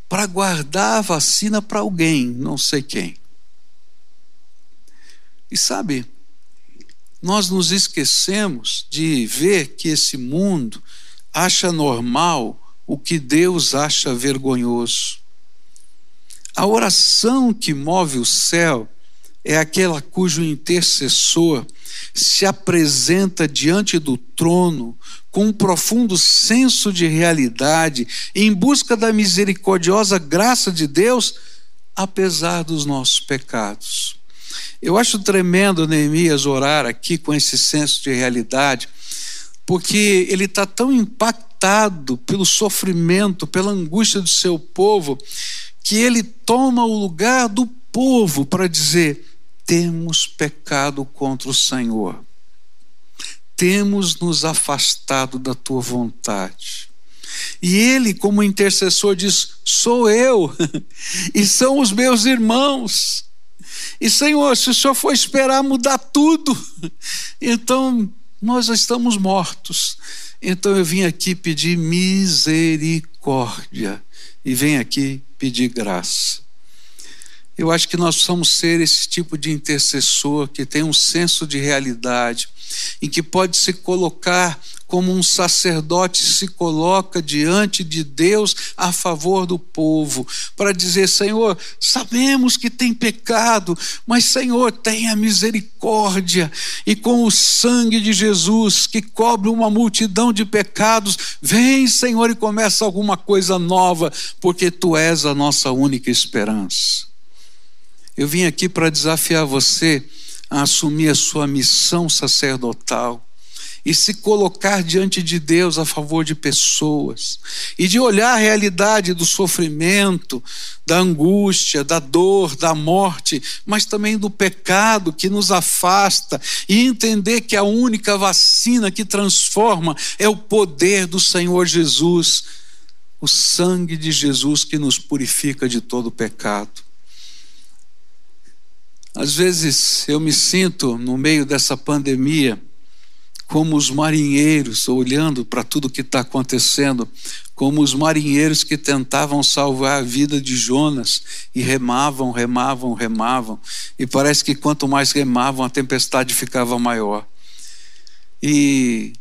para 0.08 0.26
guardar 0.26 0.98
a 0.98 1.00
vacina 1.00 1.62
para 1.62 1.80
alguém, 1.80 2.26
não 2.26 2.58
sei 2.58 2.82
quem. 2.82 3.16
E 5.50 5.56
sabe, 5.56 6.06
nós 7.20 7.48
nos 7.50 7.70
esquecemos 7.70 8.86
de 8.90 9.26
ver 9.26 9.76
que 9.76 9.88
esse 9.88 10.16
mundo 10.16 10.82
acha 11.32 11.72
normal 11.72 12.58
o 12.86 12.98
que 12.98 13.18
Deus 13.18 13.74
acha 13.74 14.14
vergonhoso. 14.14 15.18
A 16.54 16.66
oração 16.66 17.54
que 17.54 17.72
move 17.72 18.18
o 18.18 18.26
céu 18.26 18.88
é 19.44 19.56
aquela 19.56 20.00
cujo 20.00 20.42
intercessor 20.42 21.66
se 22.14 22.46
apresenta 22.46 23.48
diante 23.48 23.98
do 23.98 24.16
trono 24.16 24.96
com 25.30 25.46
um 25.46 25.52
profundo 25.52 26.16
senso 26.16 26.92
de 26.92 27.06
realidade, 27.06 28.06
em 28.34 28.52
busca 28.52 28.96
da 28.96 29.12
misericordiosa 29.12 30.18
graça 30.18 30.70
de 30.70 30.86
Deus, 30.86 31.34
apesar 31.96 32.62
dos 32.62 32.84
nossos 32.84 33.20
pecados. 33.20 34.16
Eu 34.80 34.98
acho 34.98 35.18
tremendo 35.18 35.88
Neemias 35.88 36.44
orar 36.44 36.84
aqui 36.86 37.16
com 37.16 37.32
esse 37.32 37.56
senso 37.56 38.02
de 38.02 38.12
realidade, 38.12 38.88
porque 39.64 40.26
ele 40.28 40.44
está 40.44 40.66
tão 40.66 40.92
impactado 40.92 42.18
pelo 42.18 42.44
sofrimento, 42.44 43.46
pela 43.46 43.70
angústia 43.70 44.20
do 44.20 44.28
seu 44.28 44.58
povo, 44.58 45.16
que 45.82 45.96
ele 45.96 46.22
toma 46.22 46.84
o 46.84 47.00
lugar 47.00 47.48
do 47.48 47.66
povo 47.66 48.44
para 48.44 48.68
dizer: 48.68 49.31
temos 49.72 50.26
pecado 50.26 51.02
contra 51.02 51.48
o 51.48 51.54
Senhor, 51.54 52.22
temos 53.56 54.20
nos 54.20 54.44
afastado 54.44 55.38
da 55.38 55.54
tua 55.54 55.80
vontade. 55.80 56.90
E 57.62 57.74
ele, 57.74 58.12
como 58.12 58.42
intercessor, 58.42 59.16
diz: 59.16 59.54
sou 59.64 60.10
eu, 60.10 60.54
e 61.34 61.46
são 61.46 61.78
os 61.78 61.90
meus 61.90 62.26
irmãos. 62.26 63.24
E 63.98 64.10
Senhor, 64.10 64.54
se 64.58 64.68
o 64.68 64.74
Senhor 64.74 64.94
for 64.94 65.14
esperar 65.14 65.62
mudar 65.62 65.96
tudo, 65.96 66.54
então 67.40 68.12
nós 68.42 68.68
estamos 68.68 69.16
mortos. 69.16 69.96
Então 70.42 70.76
eu 70.76 70.84
vim 70.84 71.04
aqui 71.04 71.34
pedir 71.34 71.78
misericórdia 71.78 74.04
e 74.44 74.54
venho 74.54 74.82
aqui 74.82 75.22
pedir 75.38 75.68
graça. 75.68 76.41
Eu 77.62 77.70
acho 77.70 77.88
que 77.88 77.96
nós 77.96 78.16
precisamos 78.16 78.50
ser 78.50 78.80
esse 78.80 79.08
tipo 79.08 79.38
de 79.38 79.52
intercessor 79.52 80.48
que 80.48 80.66
tem 80.66 80.82
um 80.82 80.92
senso 80.92 81.46
de 81.46 81.60
realidade, 81.60 82.48
em 83.00 83.08
que 83.08 83.22
pode 83.22 83.56
se 83.56 83.72
colocar 83.72 84.60
como 84.88 85.12
um 85.12 85.22
sacerdote 85.22 86.24
se 86.24 86.48
coloca 86.48 87.22
diante 87.22 87.84
de 87.84 88.02
Deus 88.02 88.56
a 88.76 88.90
favor 88.90 89.46
do 89.46 89.60
povo, 89.60 90.26
para 90.56 90.72
dizer: 90.72 91.08
Senhor, 91.08 91.56
sabemos 91.78 92.56
que 92.56 92.68
tem 92.68 92.92
pecado, 92.92 93.78
mas 94.04 94.24
Senhor, 94.24 94.72
tenha 94.72 95.14
misericórdia, 95.14 96.50
e 96.84 96.96
com 96.96 97.22
o 97.22 97.30
sangue 97.30 98.00
de 98.00 98.12
Jesus, 98.12 98.88
que 98.88 99.00
cobre 99.00 99.48
uma 99.48 99.70
multidão 99.70 100.32
de 100.32 100.44
pecados, 100.44 101.16
vem, 101.40 101.86
Senhor, 101.86 102.28
e 102.28 102.34
começa 102.34 102.84
alguma 102.84 103.16
coisa 103.16 103.56
nova, 103.56 104.12
porque 104.40 104.68
Tu 104.68 104.96
és 104.96 105.24
a 105.24 105.32
nossa 105.32 105.70
única 105.70 106.10
esperança. 106.10 107.11
Eu 108.16 108.28
vim 108.28 108.44
aqui 108.44 108.68
para 108.68 108.90
desafiar 108.90 109.46
você 109.46 110.02
a 110.50 110.62
assumir 110.62 111.08
a 111.08 111.14
sua 111.14 111.46
missão 111.46 112.08
sacerdotal 112.08 113.26
e 113.84 113.92
se 113.92 114.14
colocar 114.14 114.82
diante 114.82 115.22
de 115.22 115.40
Deus 115.40 115.76
a 115.76 115.84
favor 115.84 116.24
de 116.24 116.34
pessoas, 116.34 117.40
e 117.76 117.88
de 117.88 117.98
olhar 117.98 118.34
a 118.34 118.36
realidade 118.36 119.12
do 119.12 119.24
sofrimento, 119.24 120.42
da 120.86 120.98
angústia, 120.98 121.82
da 121.82 121.98
dor, 121.98 122.54
da 122.54 122.74
morte, 122.74 123.42
mas 123.66 123.84
também 123.84 124.16
do 124.16 124.30
pecado 124.30 125.12
que 125.12 125.28
nos 125.28 125.50
afasta, 125.50 126.40
e 126.68 126.86
entender 126.86 127.40
que 127.40 127.56
a 127.56 127.64
única 127.64 128.16
vacina 128.16 128.90
que 128.90 129.04
transforma 129.04 129.96
é 130.16 130.28
o 130.28 130.36
poder 130.36 131.06
do 131.06 131.18
Senhor 131.18 131.66
Jesus, 131.66 132.44
o 133.20 133.26
sangue 133.26 133.96
de 133.96 134.12
Jesus 134.12 134.62
que 134.62 134.78
nos 134.78 134.96
purifica 134.98 135.68
de 135.68 135.80
todo 135.80 136.10
pecado. 136.10 136.91
Às 139.14 139.34
vezes 139.34 140.08
eu 140.08 140.18
me 140.18 140.32
sinto 140.32 140.96
no 140.96 141.18
meio 141.18 141.44
dessa 141.44 141.76
pandemia 141.76 142.60
como 143.46 143.76
os 143.76 143.90
marinheiros, 143.90 144.88
olhando 144.88 145.44
para 145.44 145.62
tudo 145.62 145.90
que 145.90 146.00
está 146.00 146.20
acontecendo, 146.20 147.06
como 147.54 147.82
os 147.82 147.92
marinheiros 147.92 148.64
que 148.64 148.78
tentavam 148.78 149.42
salvar 149.42 149.98
a 149.98 150.02
vida 150.02 150.40
de 150.40 150.56
Jonas 150.56 151.22
e 151.54 151.60
remavam, 151.60 152.30
remavam, 152.30 152.94
remavam, 152.94 153.60
e 153.98 154.06
parece 154.06 154.42
que 154.42 154.54
quanto 154.54 154.88
mais 154.88 155.12
remavam, 155.12 155.66
a 155.66 155.68
tempestade 155.68 156.32
ficava 156.32 156.78
maior. 156.78 157.28
E 158.42 159.12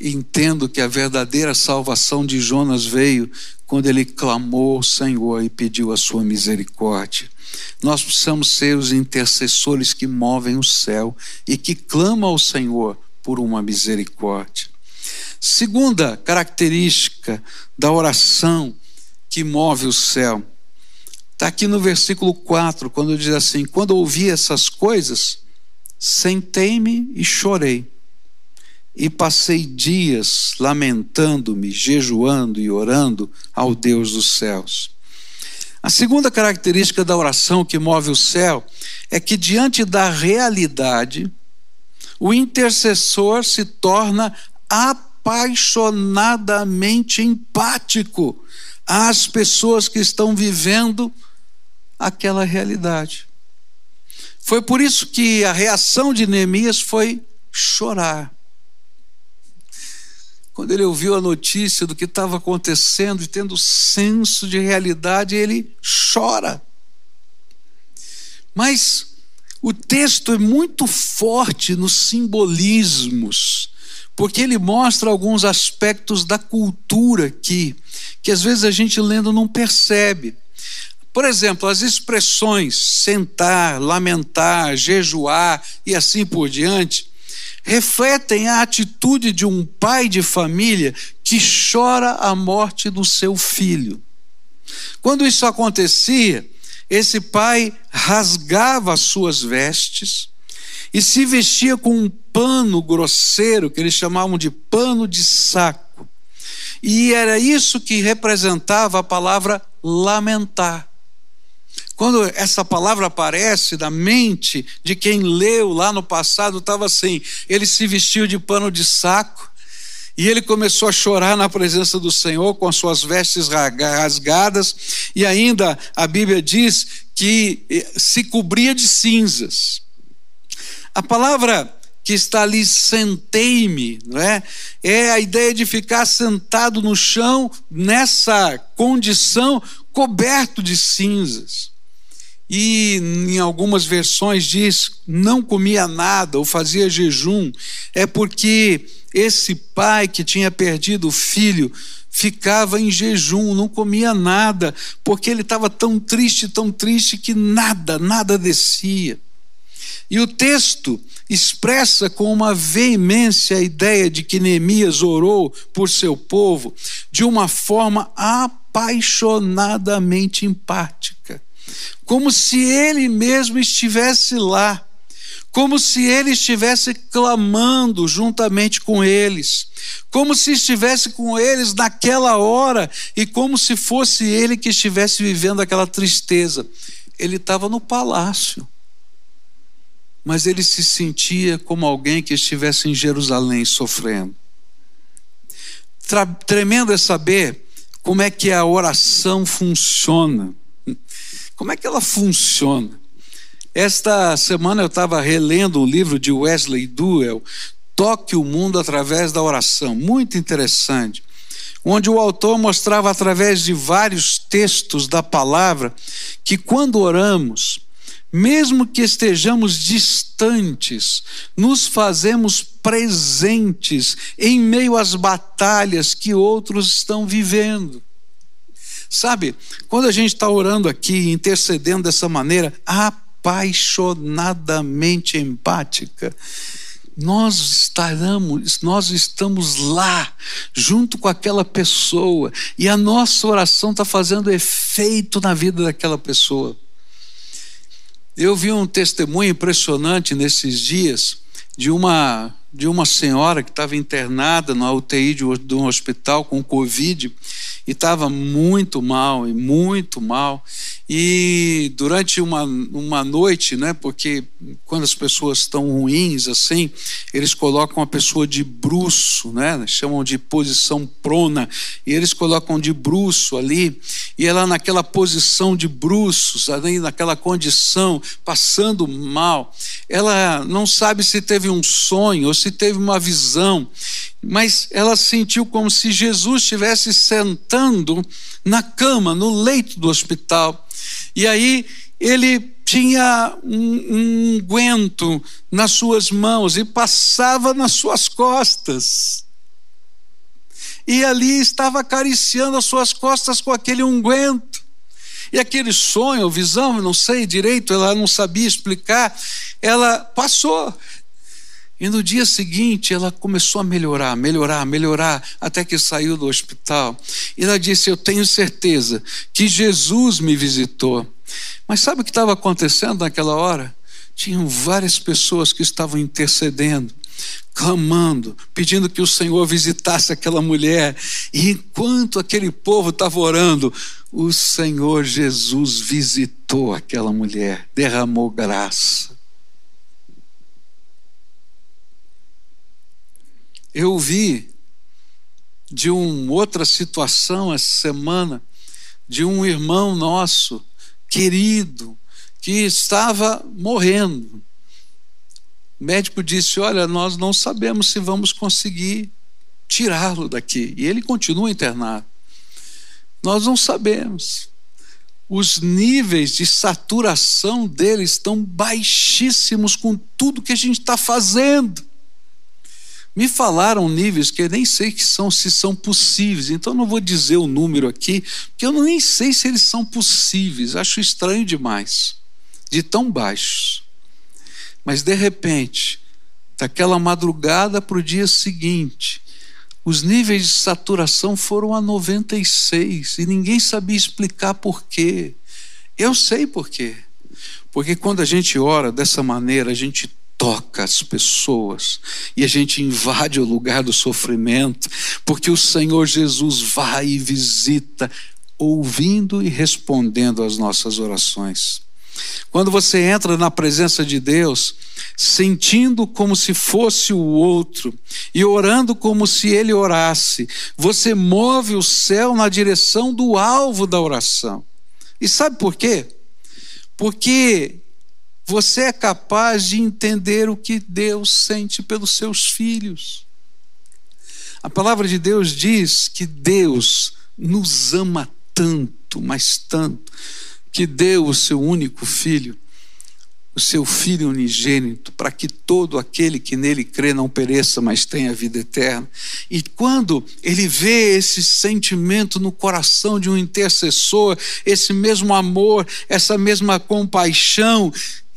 entendo 0.00 0.68
que 0.68 0.80
a 0.80 0.88
verdadeira 0.88 1.54
salvação 1.54 2.24
de 2.24 2.40
Jonas 2.40 2.84
veio 2.84 3.30
quando 3.66 3.86
ele 3.86 4.04
clamou 4.04 4.76
ao 4.76 4.82
Senhor 4.82 5.42
e 5.42 5.48
pediu 5.48 5.92
a 5.92 5.96
sua 5.96 6.22
misericórdia. 6.22 7.30
Nós 7.82 8.02
precisamos 8.02 8.50
ser 8.50 8.76
os 8.76 8.92
intercessores 8.92 9.92
que 9.92 10.06
movem 10.06 10.56
o 10.56 10.62
céu 10.62 11.16
e 11.46 11.56
que 11.56 11.74
clamam 11.74 12.30
ao 12.30 12.38
Senhor 12.38 12.98
por 13.22 13.38
uma 13.38 13.62
misericórdia. 13.62 14.68
Segunda 15.40 16.16
característica 16.16 17.42
da 17.76 17.90
oração 17.90 18.74
que 19.28 19.42
move 19.42 19.86
o 19.86 19.92
céu. 19.92 20.42
Está 21.32 21.48
aqui 21.48 21.66
no 21.66 21.80
versículo 21.80 22.32
4, 22.32 22.88
quando 22.88 23.18
diz 23.18 23.34
assim: 23.34 23.64
Quando 23.64 23.96
ouvi 23.96 24.28
essas 24.28 24.68
coisas, 24.68 25.38
sentei-me 25.98 27.10
e 27.14 27.24
chorei, 27.24 27.91
e 28.94 29.08
passei 29.08 29.64
dias 29.64 30.52
lamentando-me, 30.58 31.70
jejuando 31.70 32.60
e 32.60 32.70
orando 32.70 33.30
ao 33.54 33.74
Deus 33.74 34.12
dos 34.12 34.32
céus. 34.32 34.90
A 35.82 35.88
segunda 35.90 36.30
característica 36.30 37.02
da 37.04 37.16
oração 37.16 37.64
que 37.64 37.78
move 37.78 38.10
o 38.10 38.16
céu 38.16 38.64
é 39.10 39.18
que, 39.18 39.36
diante 39.36 39.84
da 39.84 40.08
realidade, 40.10 41.28
o 42.20 42.32
intercessor 42.32 43.44
se 43.44 43.64
torna 43.64 44.32
apaixonadamente 44.68 47.20
empático 47.20 48.44
às 48.86 49.26
pessoas 49.26 49.88
que 49.88 49.98
estão 49.98 50.36
vivendo 50.36 51.12
aquela 51.98 52.44
realidade. 52.44 53.26
Foi 54.40 54.62
por 54.62 54.80
isso 54.80 55.06
que 55.06 55.44
a 55.44 55.52
reação 55.52 56.14
de 56.14 56.26
Neemias 56.26 56.80
foi 56.80 57.20
chorar. 57.50 58.32
Quando 60.52 60.72
ele 60.72 60.84
ouviu 60.84 61.14
a 61.14 61.20
notícia 61.20 61.86
do 61.86 61.94
que 61.94 62.04
estava 62.04 62.36
acontecendo 62.36 63.22
e 63.22 63.26
tendo 63.26 63.56
senso 63.56 64.46
de 64.46 64.58
realidade, 64.58 65.34
ele 65.34 65.74
chora. 66.12 66.62
Mas 68.54 69.12
o 69.62 69.72
texto 69.72 70.32
é 70.32 70.38
muito 70.38 70.86
forte 70.86 71.74
nos 71.74 71.92
simbolismos, 71.92 73.70
porque 74.14 74.42
ele 74.42 74.58
mostra 74.58 75.08
alguns 75.08 75.44
aspectos 75.44 76.24
da 76.24 76.38
cultura 76.38 77.26
aqui, 77.26 77.74
que 78.20 78.30
às 78.30 78.42
vezes 78.42 78.64
a 78.64 78.70
gente 78.70 79.00
lendo 79.00 79.32
não 79.32 79.48
percebe. 79.48 80.36
Por 81.12 81.24
exemplo, 81.24 81.68
as 81.68 81.80
expressões 81.80 82.74
sentar, 83.02 83.80
lamentar, 83.80 84.76
jejuar 84.76 85.62
e 85.86 85.94
assim 85.94 86.26
por 86.26 86.48
diante, 86.48 87.11
refletem 87.62 88.48
a 88.48 88.62
atitude 88.62 89.32
de 89.32 89.46
um 89.46 89.64
pai 89.64 90.08
de 90.08 90.22
família 90.22 90.94
que 91.22 91.38
chora 91.70 92.12
a 92.14 92.34
morte 92.34 92.90
do 92.90 93.04
seu 93.04 93.36
filho. 93.36 94.02
Quando 95.00 95.26
isso 95.26 95.46
acontecia, 95.46 96.48
esse 96.90 97.20
pai 97.20 97.72
rasgava 97.90 98.92
as 98.92 99.00
suas 99.00 99.42
vestes 99.42 100.28
e 100.92 101.00
se 101.00 101.24
vestia 101.24 101.76
com 101.76 101.96
um 101.96 102.10
pano 102.10 102.82
grosseiro, 102.82 103.70
que 103.70 103.80
eles 103.80 103.94
chamavam 103.94 104.36
de 104.36 104.50
pano 104.50 105.08
de 105.08 105.24
saco. 105.24 106.08
E 106.82 107.14
era 107.14 107.38
isso 107.38 107.80
que 107.80 108.02
representava 108.02 108.98
a 108.98 109.02
palavra 109.02 109.62
lamentar. 109.82 110.91
Quando 111.96 112.24
essa 112.34 112.64
palavra 112.64 113.06
aparece 113.06 113.76
na 113.76 113.90
mente 113.90 114.66
de 114.82 114.96
quem 114.96 115.20
leu 115.20 115.72
lá 115.72 115.92
no 115.92 116.02
passado, 116.02 116.58
estava 116.58 116.86
assim: 116.86 117.20
ele 117.48 117.66
se 117.66 117.86
vestiu 117.86 118.26
de 118.26 118.38
pano 118.38 118.70
de 118.70 118.84
saco 118.84 119.50
e 120.16 120.28
ele 120.28 120.42
começou 120.42 120.88
a 120.88 120.92
chorar 120.92 121.36
na 121.36 121.48
presença 121.48 121.98
do 121.98 122.12
Senhor 122.12 122.54
com 122.54 122.68
as 122.68 122.76
suas 122.76 123.02
vestes 123.02 123.48
rasgadas, 123.48 124.74
e 125.16 125.24
ainda 125.24 125.78
a 125.96 126.06
Bíblia 126.06 126.42
diz 126.42 126.86
que 127.14 127.64
eh, 127.70 127.92
se 127.96 128.24
cobria 128.24 128.74
de 128.74 128.86
cinzas. 128.86 129.82
A 130.94 131.02
palavra 131.02 131.74
que 132.04 132.12
está 132.12 132.42
ali, 132.42 132.66
sentei-me, 132.66 133.98
é? 134.14 134.42
É 134.82 135.10
a 135.12 135.20
ideia 135.20 135.54
de 135.54 135.64
ficar 135.64 136.04
sentado 136.04 136.82
no 136.82 136.96
chão 136.96 137.50
nessa 137.70 138.58
condição 138.76 139.62
coberto 139.92 140.62
de 140.62 140.76
cinzas. 140.76 141.71
E 142.48 143.00
em 143.28 143.38
algumas 143.38 143.84
versões 143.84 144.44
diz 144.44 144.90
não 145.06 145.40
comia 145.40 145.88
nada 145.88 146.38
ou 146.38 146.44
fazia 146.44 146.90
jejum, 146.90 147.50
é 147.94 148.06
porque 148.06 148.84
esse 149.14 149.54
pai 149.54 150.08
que 150.08 150.24
tinha 150.24 150.50
perdido 150.50 151.08
o 151.08 151.12
filho 151.12 151.72
ficava 152.10 152.78
em 152.78 152.90
jejum, 152.90 153.54
não 153.54 153.68
comia 153.68 154.12
nada, 154.12 154.74
porque 155.02 155.30
ele 155.30 155.40
estava 155.40 155.70
tão 155.70 155.98
triste, 155.98 156.46
tão 156.46 156.70
triste 156.70 157.16
que 157.16 157.32
nada, 157.34 157.98
nada 157.98 158.36
descia. 158.36 159.18
E 160.10 160.20
o 160.20 160.26
texto 160.26 161.00
expressa 161.28 162.08
com 162.10 162.30
uma 162.30 162.54
veemência 162.54 163.56
a 163.56 163.62
ideia 163.62 164.10
de 164.10 164.22
que 164.22 164.38
Neemias 164.38 165.02
orou 165.02 165.48
por 165.72 165.88
seu 165.88 166.14
povo 166.14 166.74
de 167.10 167.24
uma 167.24 167.48
forma 167.48 168.12
apaixonadamente 168.14 170.44
empática, 170.44 171.40
como 172.04 172.30
se 172.30 172.60
ele 172.60 173.08
mesmo 173.08 173.58
estivesse 173.58 174.34
lá, 174.36 174.84
como 175.50 175.78
se 175.78 176.04
ele 176.04 176.30
estivesse 176.30 176.94
clamando 176.94 178.08
juntamente 178.08 178.80
com 178.80 179.04
eles, 179.04 179.68
como 180.10 180.34
se 180.34 180.52
estivesse 180.52 181.10
com 181.10 181.38
eles 181.38 181.74
naquela 181.74 182.38
hora 182.38 182.90
e 183.16 183.26
como 183.26 183.58
se 183.58 183.76
fosse 183.76 184.24
ele 184.24 184.56
que 184.56 184.70
estivesse 184.70 185.22
vivendo 185.22 185.60
aquela 185.60 185.86
tristeza. 185.86 186.66
Ele 187.18 187.36
estava 187.36 187.68
no 187.68 187.80
palácio 187.80 188.66
mas 190.24 190.46
ele 190.46 190.62
se 190.62 190.84
sentia 190.84 191.58
como 191.58 191.84
alguém 191.84 192.22
que 192.22 192.34
estivesse 192.34 192.88
em 192.88 192.94
Jerusalém 192.94 193.64
sofrendo. 193.64 194.34
Tremendo 196.46 196.92
é 196.92 196.98
saber 196.98 197.66
como 198.02 198.22
é 198.22 198.30
que 198.30 198.52
a 198.52 198.64
oração 198.64 199.44
funciona. 199.44 200.54
Como 201.62 201.70
é 201.70 201.76
que 201.76 201.86
ela 201.86 202.00
funciona? 202.00 202.90
Esta 203.72 204.36
semana 204.36 204.82
eu 204.82 204.88
estava 204.88 205.20
relendo 205.20 205.80
um 205.80 205.86
livro 205.86 206.18
de 206.18 206.32
Wesley 206.32 206.88
Duell, 206.88 207.40
Toque 207.94 208.34
o 208.34 208.42
Mundo 208.42 208.80
através 208.80 209.30
da 209.30 209.40
Oração, 209.40 209.94
muito 209.94 210.36
interessante, 210.36 211.22
onde 211.84 212.10
o 212.10 212.18
autor 212.18 212.58
mostrava 212.58 213.12
através 213.12 213.62
de 213.62 213.72
vários 213.72 214.40
textos 214.40 215.06
da 215.06 215.22
palavra 215.22 215.94
que 216.42 216.58
quando 216.58 216.98
oramos, 216.98 217.78
mesmo 218.32 218.84
que 218.84 219.02
estejamos 219.02 219.74
distantes, 219.76 221.22
nos 221.56 221.86
fazemos 221.86 222.60
presentes 222.60 224.16
em 224.36 224.58
meio 224.58 224.96
às 224.96 225.14
batalhas 225.14 226.12
que 226.12 226.34
outros 226.34 226.92
estão 226.92 227.24
vivendo. 227.24 228.02
Sabe, 229.14 229.54
quando 229.88 230.06
a 230.06 230.10
gente 230.10 230.32
está 230.32 230.48
orando 230.48 230.88
aqui, 230.88 231.30
intercedendo 231.30 232.04
dessa 232.04 232.30
maneira 232.30 232.72
apaixonadamente 232.86 235.36
empática, 235.36 236.34
nós 237.14 237.58
estaremos, 237.58 238.80
nós 238.80 239.10
estamos 239.10 239.76
lá, 239.76 240.32
junto 240.72 241.18
com 241.18 241.28
aquela 241.28 241.62
pessoa, 241.62 242.50
e 242.78 242.88
a 242.88 242.96
nossa 242.96 243.46
oração 243.46 243.90
está 243.90 244.02
fazendo 244.02 244.50
efeito 244.50 245.42
na 245.42 245.52
vida 245.52 245.84
daquela 245.84 246.16
pessoa. 246.16 246.74
Eu 248.34 248.56
vi 248.56 248.72
um 248.72 248.86
testemunho 248.86 249.50
impressionante 249.50 250.34
nesses 250.34 250.80
dias 250.80 251.36
de 251.76 251.90
uma 251.90 252.54
de 252.72 252.88
uma 252.88 253.04
senhora 253.04 253.62
que 253.62 253.70
estava 253.70 253.94
internada 253.94 254.74
na 254.74 254.90
UTI 254.90 255.34
de, 255.34 255.44
um 255.74 255.86
hospital 255.86 256.42
com 256.42 256.64
Covid 256.64 257.30
e 257.86 257.90
estava 257.90 258.30
muito 258.30 259.02
mal, 259.02 259.46
e 259.46 259.52
muito 259.52 260.20
mal. 260.20 260.64
E 261.08 261.92
durante 261.96 262.40
uma, 262.40 262.62
uma 262.62 263.22
noite, 263.22 263.76
né, 263.76 263.92
porque 263.92 264.44
quando 264.86 265.02
as 265.02 265.14
pessoas 265.14 265.58
estão 265.58 265.90
ruins 265.90 266.48
assim, 266.48 266.88
eles 267.34 267.52
colocam 267.52 268.02
a 268.02 268.06
pessoa 268.06 268.46
de 268.46 268.64
bruço, 268.64 269.52
né, 269.52 269.84
chamam 269.86 270.24
de 270.24 270.38
posição 270.38 271.06
prona, 271.20 271.68
e 272.06 272.14
eles 272.14 272.32
colocam 272.32 272.78
de 272.78 272.92
bruço 272.92 273.58
ali, 273.58 274.00
e 274.38 274.46
ela 274.46 274.66
naquela 274.66 275.04
posição 275.04 275.76
de 275.76 275.88
bruços, 275.88 276.70
ali 276.70 276.98
naquela 276.98 277.36
condição, 277.36 278.22
passando 278.44 279.06
mal, 279.06 279.74
ela 280.08 280.64
não 280.64 280.86
sabe 280.86 281.22
se 281.22 281.42
teve 281.42 281.68
um 281.68 281.82
sonho 281.82 282.46
ou 282.46 282.54
se 282.62 282.70
teve 282.70 282.98
uma 282.98 283.18
visão, 283.18 283.88
mas 284.42 284.88
ela 284.90 285.16
sentiu 285.16 285.66
como 285.66 285.90
se 285.90 286.10
Jesus 286.12 286.62
estivesse 286.62 287.12
sentando 287.12 288.24
na 288.64 288.82
cama, 288.82 289.34
no 289.34 289.62
leito 289.62 289.98
do 289.98 290.08
hospital. 290.08 290.88
E 291.34 291.46
aí 291.46 291.84
ele 292.18 292.60
tinha 292.84 293.56
um, 293.62 294.56
um 294.56 294.60
guento 294.60 295.42
nas 295.70 295.92
suas 295.92 296.30
mãos 296.30 296.76
e 296.76 296.84
passava 296.84 297.74
nas 297.74 297.92
suas 297.92 298.28
costas. 298.28 299.44
E 301.06 301.24
ali 301.24 301.60
estava 301.60 302.00
acariciando 302.00 302.76
as 302.76 302.84
suas 302.84 303.12
costas 303.12 303.60
com 303.60 303.72
aquele 303.72 304.02
unguento. 304.02 304.82
E 305.52 305.58
aquele 305.58 305.92
sonho, 305.92 306.48
visão, 306.48 307.02
não 307.02 307.12
sei 307.12 307.46
direito, 307.46 307.92
ela 307.92 308.14
não 308.14 308.26
sabia 308.26 308.66
explicar, 308.66 309.36
ela 309.82 310.20
passou. 310.20 310.96
E 312.02 312.08
no 312.08 312.20
dia 312.20 312.44
seguinte 312.44 313.14
ela 313.14 313.30
começou 313.30 313.80
a 313.80 313.84
melhorar, 313.84 314.34
melhorar, 314.34 314.84
melhorar, 314.84 315.40
até 315.60 315.84
que 315.84 315.96
saiu 315.96 316.36
do 316.36 316.46
hospital. 316.46 317.16
E 317.56 317.62
ela 317.62 317.78
disse: 317.78 318.10
Eu 318.10 318.16
tenho 318.16 318.44
certeza 318.44 319.22
que 319.52 319.68
Jesus 319.68 320.40
me 320.40 320.56
visitou. 320.56 321.24
Mas 321.86 322.00
sabe 322.00 322.20
o 322.20 322.24
que 322.24 322.30
estava 322.30 322.54
acontecendo 322.54 323.20
naquela 323.20 323.54
hora? 323.54 323.94
Tinham 324.34 324.66
várias 324.66 325.20
pessoas 325.20 325.72
que 325.72 325.82
estavam 325.82 326.18
intercedendo, 326.18 327.14
clamando, 327.72 328.56
pedindo 328.74 329.08
que 329.08 329.22
o 329.22 329.26
Senhor 329.26 329.64
visitasse 329.64 330.32
aquela 330.32 330.60
mulher. 330.60 331.14
E 331.52 331.70
enquanto 331.70 332.40
aquele 332.40 332.72
povo 332.72 333.10
estava 333.10 333.38
orando, 333.38 333.94
o 334.32 334.52
Senhor 334.52 335.22
Jesus 335.22 336.00
visitou 336.00 336.92
aquela 336.92 337.32
mulher, 337.32 337.88
derramou 337.94 338.50
graça. 338.50 339.40
Eu 343.94 344.18
vi 344.18 344.72
de 345.90 346.10
uma 346.10 346.52
outra 346.52 346.84
situação 346.84 347.72
essa 347.72 348.00
semana, 348.00 348.62
de 349.28 349.44
um 349.44 349.64
irmão 349.64 350.16
nosso, 350.16 350.84
querido, 351.28 352.18
que 352.60 352.70
estava 352.84 353.62
morrendo. 353.74 354.62
O 356.00 356.04
médico 356.04 356.42
disse: 356.42 356.80
Olha, 356.80 357.06
nós 357.06 357.36
não 357.36 357.52
sabemos 357.52 358.08
se 358.08 358.18
vamos 358.18 358.52
conseguir 358.52 359.30
tirá-lo 359.86 360.48
daqui. 360.48 360.94
E 360.96 361.06
ele 361.06 361.20
continua 361.20 361.70
internado. 361.70 362.24
Nós 363.42 363.66
não 363.66 363.76
sabemos. 363.76 364.70
Os 365.48 365.80
níveis 365.80 366.54
de 366.56 366.64
saturação 366.64 367.86
dele 367.86 368.22
estão 368.22 368.64
baixíssimos 368.64 369.96
com 369.96 370.16
tudo 370.16 370.62
que 370.62 370.72
a 370.72 370.76
gente 370.76 371.00
está 371.00 371.18
fazendo. 371.18 372.02
Me 373.34 373.48
falaram 373.48 374.08
níveis 374.08 374.50
que 374.50 374.62
eu 374.62 374.68
nem 374.68 374.84
sei 374.84 375.10
que 375.10 375.24
são, 375.24 375.50
se 375.50 375.70
são 375.70 375.96
possíveis, 375.96 376.68
então 376.68 376.92
não 376.92 377.06
vou 377.06 377.18
dizer 377.18 377.56
o 377.56 377.66
número 377.66 378.06
aqui, 378.06 378.42
porque 378.68 378.84
eu 378.84 378.92
nem 378.92 379.18
sei 379.18 379.54
se 379.54 379.68
eles 379.68 379.82
são 379.82 380.04
possíveis, 380.04 380.94
acho 380.94 381.18
estranho 381.18 381.64
demais, 381.64 382.36
de 382.90 383.02
tão 383.02 383.30
baixos. 383.30 384.02
Mas 385.04 385.22
de 385.22 385.34
repente, 385.34 386.20
daquela 386.78 387.18
madrugada 387.18 388.02
para 388.02 388.18
o 388.18 388.22
dia 388.22 388.46
seguinte, 388.46 389.40
os 390.04 390.22
níveis 390.22 390.66
de 390.66 390.72
saturação 390.72 391.56
foram 391.56 391.94
a 391.94 392.00
96 392.00 393.38
e 393.38 393.46
ninguém 393.46 393.80
sabia 393.80 394.16
explicar 394.16 394.74
por 394.74 395.04
quê. 395.04 395.54
Eu 396.18 396.34
sei 396.34 396.66
por 396.66 396.88
quê. 396.88 397.16
Porque 397.90 398.16
quando 398.16 398.40
a 398.40 398.44
gente 398.44 398.78
ora 398.78 399.12
dessa 399.12 399.42
maneira, 399.42 399.90
a 399.90 399.94
gente 399.94 400.28
toca 400.62 401.02
as 401.02 401.24
pessoas 401.24 402.20
e 402.56 402.62
a 402.62 402.68
gente 402.68 403.02
invade 403.02 403.58
o 403.58 403.64
lugar 403.64 404.00
do 404.00 404.12
sofrimento, 404.12 405.10
porque 405.44 405.68
o 405.68 405.76
Senhor 405.76 406.24
Jesus 406.24 406.80
vai 406.80 407.26
e 407.26 407.38
visita, 407.38 408.30
ouvindo 408.78 409.60
e 409.60 409.68
respondendo 409.68 410.62
às 410.62 410.78
nossas 410.78 411.18
orações. 411.18 412.02
Quando 412.70 412.92
você 412.92 413.18
entra 413.22 413.58
na 413.58 413.72
presença 413.72 414.24
de 414.24 414.38
Deus, 414.38 414.94
sentindo 415.36 416.28
como 416.28 416.54
se 416.54 416.72
fosse 416.72 417.32
o 417.32 417.38
outro 417.38 418.16
e 418.54 418.64
orando 418.64 419.16
como 419.16 419.48
se 419.48 419.68
ele 419.68 419.92
orasse, 419.92 420.68
você 420.96 421.34
move 421.34 421.96
o 421.96 422.02
céu 422.04 422.54
na 422.54 422.68
direção 422.68 423.34
do 423.34 423.58
alvo 423.58 424.06
da 424.06 424.20
oração. 424.20 424.84
E 425.40 425.48
sabe 425.48 425.76
por 425.76 425.96
quê? 425.96 426.24
Porque 427.16 428.01
você 428.72 429.02
é 429.02 429.12
capaz 429.12 429.84
de 429.84 430.00
entender 430.00 430.70
o 430.70 430.76
que 430.78 430.98
Deus 430.98 431.52
sente 431.52 432.02
pelos 432.02 432.30
seus 432.30 432.64
filhos. 432.64 433.46
A 434.82 434.88
palavra 434.88 435.28
de 435.28 435.38
Deus 435.38 435.72
diz 435.72 436.26
que 436.26 436.46
Deus 436.46 437.34
nos 437.56 438.14
ama 438.14 438.48
tanto, 438.72 439.42
mas 439.42 439.76
tanto, 439.76 440.32
que 440.90 441.06
deu 441.06 441.46
o 441.46 441.54
seu 441.54 441.78
único 441.78 442.24
filho, 442.24 442.74
o 443.74 443.80
seu 443.80 444.06
filho 444.06 444.48
unigênito, 444.48 445.32
para 445.32 445.52
que 445.52 445.68
todo 445.68 446.18
aquele 446.18 446.58
que 446.58 446.74
nele 446.74 447.04
crê 447.04 447.34
não 447.34 447.50
pereça, 447.50 448.00
mas 448.00 448.24
tenha 448.24 448.54
vida 448.54 448.78
eterna. 448.78 449.28
E 449.70 449.82
quando 449.82 450.42
ele 450.62 450.88
vê 450.88 451.36
esse 451.36 451.62
sentimento 451.62 452.58
no 452.58 452.72
coração 452.72 453.38
de 453.38 453.50
um 453.50 453.56
intercessor, 453.56 454.58
esse 454.86 455.12
mesmo 455.12 455.54
amor, 455.54 456.06
essa 456.26 456.56
mesma 456.56 456.98
compaixão, 456.98 458.10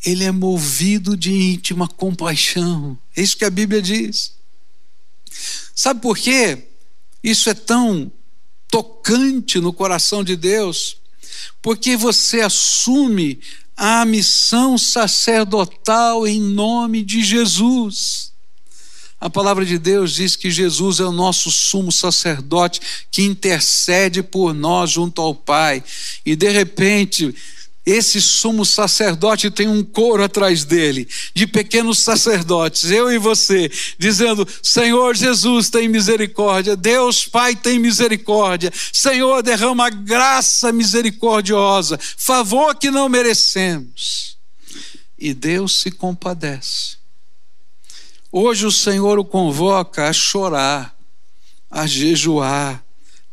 ele 0.05 0.23
é 0.23 0.31
movido 0.31 1.17
de 1.17 1.33
íntima 1.33 1.87
compaixão. 1.87 2.97
É 3.15 3.21
isso 3.21 3.35
que 3.35 3.43
a 3.43 3.49
Bíblia 3.49 3.81
diz. 3.81 4.33
Sabe 5.73 5.99
por 5.99 6.15
quê? 6.17 6.67
Isso 7.23 7.49
é 7.49 7.53
tão 7.53 8.11
tocante 8.69 9.59
no 9.59 9.73
coração 9.73 10.23
de 10.23 10.35
Deus, 10.35 10.97
porque 11.61 11.97
você 11.97 12.41
assume 12.41 13.39
a 13.75 14.05
missão 14.05 14.77
sacerdotal 14.77 16.27
em 16.27 16.39
nome 16.39 17.03
de 17.03 17.23
Jesus. 17.23 18.31
A 19.19 19.29
palavra 19.29 19.65
de 19.65 19.79
Deus 19.79 20.13
diz 20.13 20.35
que 20.35 20.51
Jesus 20.51 20.99
é 20.99 21.05
o 21.05 21.11
nosso 21.11 21.49
sumo 21.49 21.91
sacerdote 21.91 22.79
que 23.09 23.23
intercede 23.23 24.21
por 24.21 24.53
nós 24.53 24.91
junto 24.91 25.21
ao 25.21 25.33
Pai. 25.33 25.83
E 26.25 26.35
de 26.35 26.49
repente, 26.49 27.33
esse 27.85 28.19
sumo 28.19 28.65
sacerdote 28.65 29.51
tem 29.51 29.67
um 29.67 29.83
coro 29.83 30.23
atrás 30.23 30.65
dele, 30.65 31.07
de 31.33 31.45
pequenos 31.45 31.99
sacerdotes, 31.99 32.89
eu 32.89 33.11
e 33.11 33.17
você, 33.17 33.71
dizendo: 33.97 34.47
Senhor 34.63 35.15
Jesus, 35.15 35.69
tem 35.69 35.87
misericórdia, 35.87 36.75
Deus 36.75 37.27
Pai, 37.27 37.55
tem 37.55 37.77
misericórdia, 37.77 38.71
Senhor, 38.91 39.43
derrama 39.43 39.89
graça 39.89 40.71
misericordiosa, 40.71 41.99
favor 42.17 42.75
que 42.75 42.89
não 42.89 43.07
merecemos. 43.07 44.35
E 45.17 45.33
Deus 45.33 45.79
se 45.79 45.91
compadece. 45.91 46.97
Hoje 48.31 48.65
o 48.65 48.71
Senhor 48.71 49.17
o 49.17 49.23
convoca 49.23 50.09
a 50.09 50.13
chorar, 50.13 50.95
a 51.71 51.87
jejuar, 51.87 52.84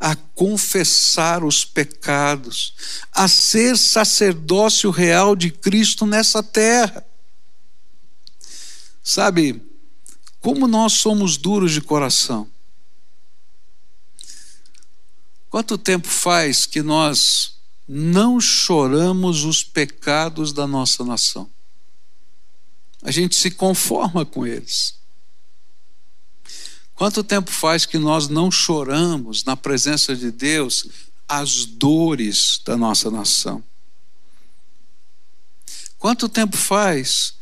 a 0.03 0.17
confessar 0.17 1.45
os 1.45 1.65
pecados, 1.65 2.75
a 3.13 3.29
ser 3.29 3.79
sacerdócio 3.79 4.91
real 4.91 5.37
de 5.37 5.49
Cristo 5.53 6.05
nessa 6.05 6.43
terra. 6.43 7.07
Sabe, 9.01 9.63
como 10.41 10.67
nós 10.67 10.95
somos 10.95 11.37
duros 11.37 11.71
de 11.71 11.81
coração. 11.81 12.51
Quanto 15.49 15.79
tempo 15.79 16.09
faz 16.09 16.67
que 16.67 16.83
nós 16.83 17.61
não 17.87 18.41
choramos 18.41 19.45
os 19.45 19.63
pecados 19.63 20.53
da 20.53 20.67
nossa 20.67 21.05
nação? 21.05 21.49
A 23.05 23.13
gente 23.13 23.37
se 23.37 23.53
conforma 23.53 24.27
com 24.27 24.45
eles. 24.45 24.97
Quanto 27.03 27.25
tempo 27.25 27.51
faz 27.51 27.85
que 27.85 27.99
nós 27.99 28.29
não 28.29 28.49
choramos 28.49 29.43
na 29.43 29.57
presença 29.57 30.15
de 30.15 30.31
Deus 30.31 30.87
as 31.29 31.65
dores 31.65 32.61
da 32.65 32.77
nossa 32.77 33.11
nação? 33.11 33.61
Quanto 35.99 36.29
tempo 36.29 36.57
faz 36.57 37.35